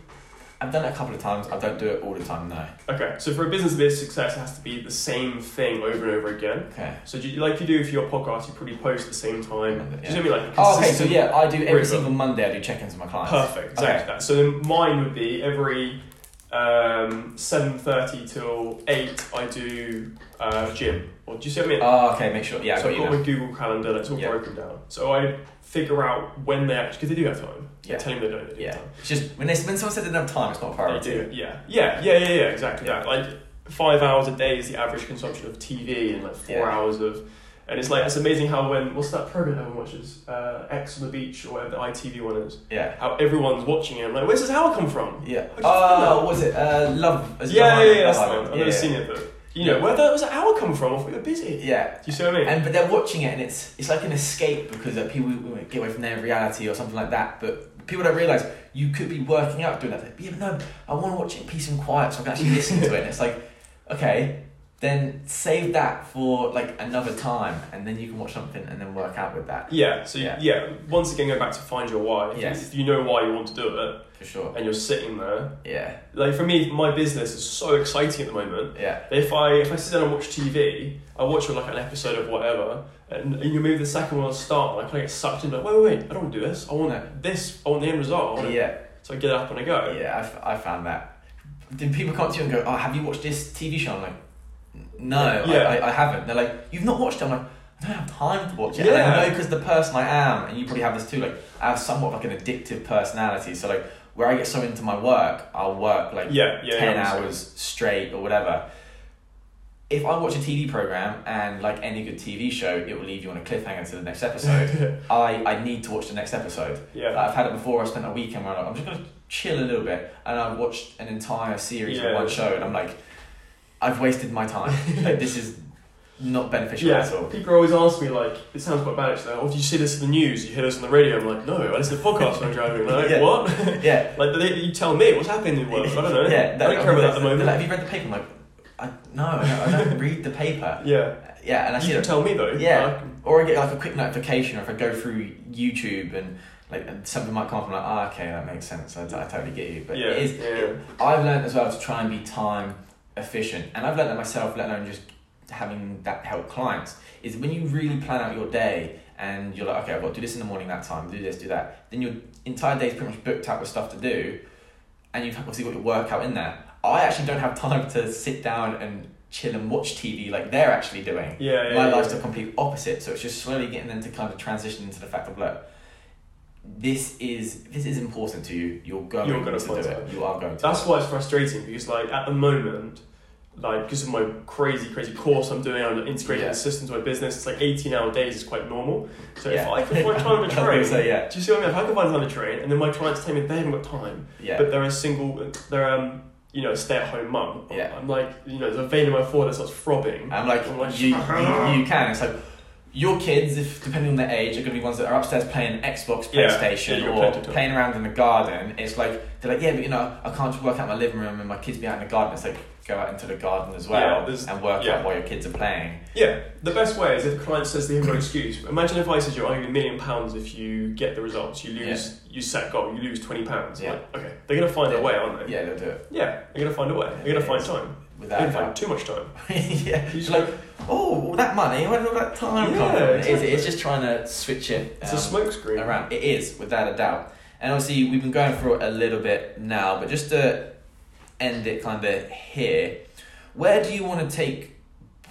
[0.61, 1.47] I've done it a couple of times.
[1.49, 2.49] I don't do it all the time.
[2.49, 2.66] No.
[2.88, 3.14] Okay.
[3.18, 5.83] So for a business to be a success, it has to be the same thing
[5.83, 6.66] over and over again.
[6.73, 6.97] Okay.
[7.05, 9.40] So do you, like you do for your podcast, you probably post at the same
[9.44, 9.88] time.
[9.88, 10.49] Do you see what I mean?
[10.49, 10.92] Like Oh, okay.
[10.92, 11.85] So yeah, I do every rhythm.
[11.87, 12.44] single Monday.
[12.51, 13.31] I do check-ins with my clients.
[13.31, 14.07] Perfect, exactly Okay.
[14.14, 14.23] that.
[14.23, 16.03] So then mine would be every
[16.52, 19.24] um, seven thirty till eight.
[19.34, 21.11] I do uh, gym.
[21.26, 21.80] Or do you see what I mean?
[21.82, 22.32] Oh, okay.
[22.32, 22.62] Make sure.
[22.62, 23.92] Yeah, so I've got my Google Calendar.
[23.92, 24.30] That's all Yeah.
[24.30, 24.78] broken down.
[24.88, 27.68] So I figure out when they actually because they do have time.
[27.84, 27.98] Yeah.
[27.98, 28.48] Tell them they don't.
[28.48, 28.72] They do Yeah.
[28.72, 28.90] have time.
[29.00, 31.11] It's just when they when someone said they didn't have time, it's not a priority.
[31.11, 31.30] They do.
[31.32, 31.61] Yeah.
[31.68, 32.00] Yeah.
[32.02, 32.18] Yeah.
[32.18, 32.28] Yeah.
[32.28, 32.42] Yeah.
[32.50, 33.00] Exactly Yeah.
[33.00, 33.06] that.
[33.06, 33.26] Like
[33.66, 36.70] five hours a day is the average consumption of TV, and like four Yeah.
[36.70, 37.30] hours of.
[37.68, 41.07] And it's like it's amazing how when what's that program everyone watches uh, Ex on
[41.07, 42.96] the Beach or whatever the ITV one is Yeah.
[42.98, 44.07] how everyone's watching it.
[44.07, 45.22] I'm like, where's this hour come from?
[45.26, 45.48] Yeah.
[45.62, 46.54] Oh, what was it?
[46.57, 47.40] Uh, love.
[47.42, 48.38] is Yeah, yeah, yeah, that's the one.
[48.38, 48.76] I've Yeah, never yeah.
[48.76, 50.94] seen it, but you know, where the, where's that hour come from?
[50.94, 51.61] I thought you were busy.
[51.62, 51.94] Yeah.
[51.96, 52.48] Do you see what I mean?
[52.48, 55.31] And but they're watching it and it's it's like an escape because uh, people
[55.68, 57.38] get away from their reality or something like that.
[57.40, 60.16] But people don't realize you could be working out doing that.
[60.16, 62.22] But yeah, but no, I want to watch it in peace and quiet so I
[62.24, 63.00] can actually listen to it.
[63.00, 63.37] And it's like,
[63.90, 64.44] okay,
[64.81, 68.95] then save that for like another time, and then you can watch something and then
[68.95, 70.05] work out with that yeah.
[70.05, 70.37] So Yeah.
[70.41, 70.69] yeah.
[70.88, 72.31] once again, go back to find your why.
[72.33, 72.61] If, Yes.
[72.61, 74.53] you, if you know why you want to do it, for sure.
[74.55, 78.33] and you're sitting there, Yeah, like for me, my business is so exciting at the
[78.33, 78.77] moment.
[78.79, 82.17] yeah, If I if I sit down and watch TV, I watch like an episode
[82.19, 85.03] of whatever, and, and you maybe the second one will start, and I kind of
[85.09, 85.51] get sucked in.
[85.51, 86.69] Like, wait, wait, wait, I don't want to do this.
[86.71, 87.03] I want No.
[87.21, 87.61] this.
[87.67, 88.25] I want the end result.
[88.31, 88.55] I want it.
[88.55, 89.97] yeah, So I get up and I go.
[90.01, 90.17] yeah.
[90.19, 91.17] I, f- I found that.
[91.73, 94.03] Then people come to you and go, "Oh, have you watched this TV show?" I'm
[94.03, 94.12] like,
[94.98, 95.62] "No, Yeah.
[95.68, 97.42] I, I, haven't." They're like, "You've not watched it?" I'm like,
[97.83, 99.16] "I don't have time to watch it." And Yeah.
[99.18, 101.18] I know because the person I am, and you probably have this too.
[101.20, 103.54] Like, I have somewhat like an addictive personality.
[103.54, 106.78] So like, where I get so into my work, I'll work like Yeah, yeah.
[106.78, 108.68] ten yeah, hours straight or whatever.
[109.90, 113.24] If I watch a TV program and like any good TV show, it will leave
[113.24, 115.00] you on a cliffhanger to the next episode.
[115.11, 116.78] I, I need to watch the next episode.
[116.92, 117.09] yeah.
[117.11, 117.81] Like, I've had it before.
[117.81, 120.38] I spent a weekend where I'm, like, I'm just gonna chill a little bit, and
[120.38, 122.98] I've watched an entire series of one show, and I'm like,
[123.81, 124.73] I've wasted my time.
[125.05, 125.59] like, this is
[126.20, 127.26] not beneficial Yeah, at all.
[127.26, 129.35] people always ask me like, it sounds quite bad actually.
[129.35, 130.45] Oh, do you see this in the news?
[130.49, 131.18] You hear this on the radio?
[131.20, 132.87] I'm like, no, I listen to podcasts when I'm driving.
[132.89, 133.20] Like, Yeah.
[133.22, 133.85] what?
[133.85, 135.87] Yeah, like, they, you tell me what's happening in the world.
[135.87, 136.26] I don't know.
[136.29, 136.55] yeah.
[136.55, 137.45] I don't care about that at the moment.
[137.47, 138.05] Like, have you read the paper?
[138.07, 138.24] I'm like,
[138.81, 140.83] I no, I don't, I don't read the paper.
[140.85, 141.14] yeah,
[141.45, 142.05] Yeah, and I you see it.
[142.05, 142.53] tell me though.
[142.53, 143.01] Yeah.
[143.24, 146.39] Or I get like a quick notification, or if I go through YouTube and
[146.70, 148.97] like and something might come up I'm like, ah, okay, that makes sense.
[148.97, 149.85] I, I totally get you.
[149.87, 150.33] But yeah, it is.
[150.39, 151.05] yeah.
[151.05, 152.74] I've learned as well to try and be time
[153.19, 154.57] efficient, and I've learned that myself.
[154.57, 155.03] Let alone just
[155.51, 159.83] having that help clients is when you really plan out your day and you're like,
[159.85, 161.91] okay, I've got to do this in the morning that time, do this, do that.
[161.91, 162.12] Then your
[162.45, 164.39] entire day is pretty much booked out with stuff to do,
[165.14, 166.62] and you've obviously got your workout in there.
[166.85, 170.71] I actually don't have time to sit down and chill and watch TV like they're
[170.71, 171.37] actually doing.
[171.39, 171.95] Yeah, yeah, My yeah.
[171.97, 175.01] life's the complete opposite, so it's just slowly getting them to kind of transition into
[175.01, 175.64] the fact of look,
[176.64, 178.81] this is this is important to you.
[178.85, 179.93] You're going You're gonna to do time.
[180.03, 180.12] it.
[180.12, 180.62] You are going to.
[180.62, 183.01] That's why it's frustrating because like at the moment,
[183.61, 186.50] like because of my crazy crazy course I'm doing, I'm integrating Yeah.
[186.52, 187.36] the system to my business.
[187.36, 189.09] It's like 18 hour days is quite normal.
[189.36, 191.28] So if I can find time to I train, yeah.
[191.28, 191.70] do you see what I mean?
[191.70, 193.72] If I can find time to train, and then my clients tell me they haven't
[193.72, 194.59] got time, Yeah.
[194.59, 197.66] but they're a single, they're um, you know, stay at home mum.
[197.70, 197.94] Yeah.
[197.96, 200.32] I'm like, you know, there's a vein in my forehead that starts throbbing.
[200.32, 202.11] I'm like, I'm like, you, you, you can.
[202.11, 202.34] It's like
[202.93, 205.45] your kids, if depending on their age, are going to be ones that are upstairs
[205.45, 208.74] playing Xbox, Yeah, PlayStation, yeah, you or playing around in the garden.
[208.78, 211.20] It's like they're like, yeah, but you know, I can't just work out my living
[211.20, 212.34] room and my kids be out in the garden.
[212.34, 215.22] It's like go out into the garden as well Yeah, and work out while your
[215.22, 216.01] kids are playing.
[216.14, 218.64] Yeah, the best way is if a client says they have no excuse.
[218.64, 221.62] Imagine if I said you're owing a million pounds if you get the results.
[221.64, 223.80] You lose, you set goal, you lose twenty pounds.
[223.82, 223.93] Yeah.
[223.93, 224.99] Like, okay, they're gonna find Yeah.
[224.99, 225.53] a way, aren't they?
[225.53, 227.11] Yeah, they'll do it Yeah, they're gonna find a way.
[227.22, 227.95] They're gonna find time.
[228.18, 229.26] without They're gonna find too much time.
[229.51, 230.49] yeah, it's like,
[230.89, 233.18] oh, all that money, where did all that time come Yeah, from?
[233.18, 233.53] It's, exactly.
[233.53, 234.99] it's just trying to switch it.
[235.03, 236.12] It's um, a smokescreen around.
[236.12, 237.34] It is, without a doubt.
[237.61, 240.72] And obviously, we've been going through it a little bit now, but just to
[241.41, 242.99] end it kind of here,
[243.55, 244.76] where do you want to take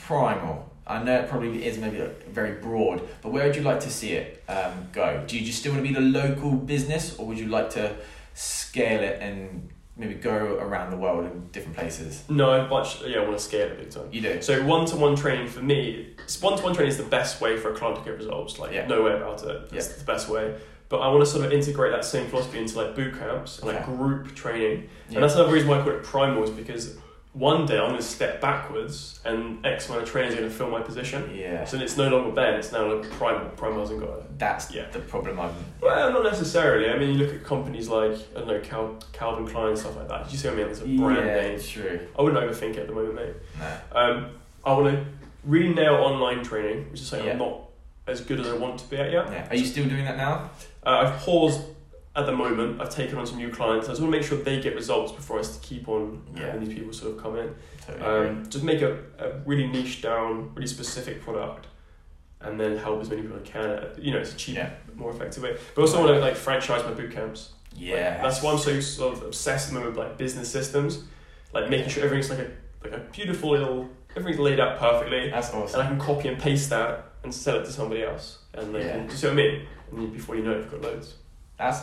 [0.06, 0.72] Primal?
[0.86, 4.14] I know it probably is maybe very broad, but where would you like to see
[4.14, 5.24] it um, go?
[5.28, 7.96] Do you just still want to be the local business, or would you like to
[8.34, 12.24] scale it and maybe go around the world in different places?
[12.30, 14.10] No, I much yeah, I want to scale it big time.
[14.12, 14.42] You do.
[14.42, 17.58] So one to one training for me, one to one training is the best way
[17.58, 18.60] for a client to get results.
[18.60, 18.88] Like Yeah.
[18.88, 19.70] no way about it.
[19.74, 20.56] It's the best way.
[20.90, 23.68] But I want to sort of integrate that same philosophy into like boot camps and
[23.68, 23.96] like Okay.
[23.96, 24.88] group training.
[25.10, 25.16] Yeah.
[25.16, 26.98] And that's another reason why I call it primal is because
[27.38, 30.56] one day I'm going to step backwards and X amount of trainers are going to
[30.56, 31.30] fill my position.
[31.36, 31.66] yeah.
[31.66, 33.50] So it's no longer Ben, it's now like primal.
[33.52, 34.40] Primal hasn't got it.
[34.40, 34.90] That's Yeah.
[34.90, 35.54] the problem I'm.
[35.82, 36.90] Well, not necessarily.
[36.90, 39.96] I mean, you look at companies like, I don't know, Cal- Calvin Klein and stuff
[39.98, 40.24] like that.
[40.24, 40.68] Did you see what I mean?
[40.70, 41.60] It's a brand yeah, name.
[41.62, 42.00] true.
[42.18, 43.34] I wouldn't overthink it at the moment, mate.
[43.60, 43.78] No.
[44.00, 44.30] Um,
[44.66, 45.06] I want to
[45.44, 47.62] really nail online training, which is something I'm not
[48.08, 49.30] as good as I want to be at yet.
[49.32, 49.48] Yeah.
[49.50, 50.50] Are you still doing that now?
[50.84, 51.62] Uh, I've paused
[52.18, 52.82] at the moment.
[52.82, 53.88] I've taken on some new clients.
[53.88, 56.48] I just want to make sure they get results before I keep on Yeah.
[56.48, 57.56] having these people sort of come in.
[57.86, 58.28] Totally.
[58.30, 61.68] Um, just make a, a really niche down, really specific product,
[62.42, 63.70] and then help as many people as I can.
[63.70, 64.72] At, you know, it's a cheap, Yeah.
[64.96, 65.56] more effective way.
[65.76, 67.54] But also want to like franchise my boot camps.
[67.74, 68.22] Like, Yeah.
[68.22, 71.04] that's why I'm so sort of obsessed at the moment with like business systems,
[71.54, 72.50] like making sure everything's like a
[72.84, 75.80] like a beautiful little everything's laid out perfectly, That's awesome.
[75.80, 75.88] and.
[75.88, 78.92] I can copy and paste that and sell it to somebody else, and they Yeah.
[78.94, 79.06] can.
[79.08, 79.68] Do you see what I mean?
[79.92, 81.14] And before you know it, you've got loads.
[81.58, 81.82] That's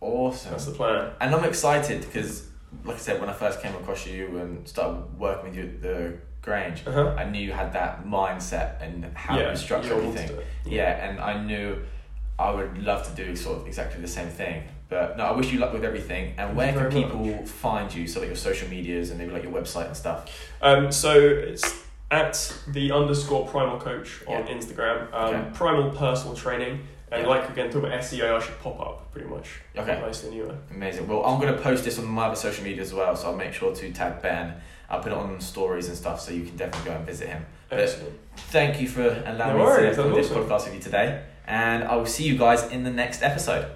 [0.00, 0.52] awesome.
[0.52, 1.10] That's the plan.
[1.20, 2.48] And I'm excited because,
[2.84, 5.82] like I said, when I first came across you and started working with you at
[5.82, 7.14] the Grange, Uh huh.
[7.18, 10.34] I knew you had that mindset and how yeah, you structure everything.
[10.36, 10.44] monster.
[10.64, 11.82] Yeah, and I knew
[12.38, 14.62] I would love to do sort of exactly the same thing.
[14.88, 16.28] But no, I wish you luck with everything.
[16.38, 18.06] And Thank where can people find you?
[18.06, 20.30] So like your social medias and maybe like your website and stuff.
[20.62, 24.54] Um, so it's at the underscore primal coach on Yeah.
[24.54, 25.12] Instagram.
[25.12, 25.50] Um, Okay.
[25.54, 26.80] Primal personal training.
[27.12, 29.60] And like again, talk about SEO, I should pop up pretty much.
[29.76, 30.00] Okay.
[30.00, 30.54] Nicely anyway.
[30.70, 31.08] Amazing.
[31.08, 33.36] Well, I'm going to post this on my other social media as well, so I'll
[33.36, 34.54] make sure to tag Ben.
[34.88, 37.44] I'll put it on stories and stuff, so you can definitely go and visit him.
[37.68, 38.18] But- Excellent.
[38.36, 40.44] Thank you for allowing No me worries, to do this awesome.
[40.44, 43.66] podcast with you today, and I will see you guys in the next episode.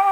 [0.06, 0.11] you.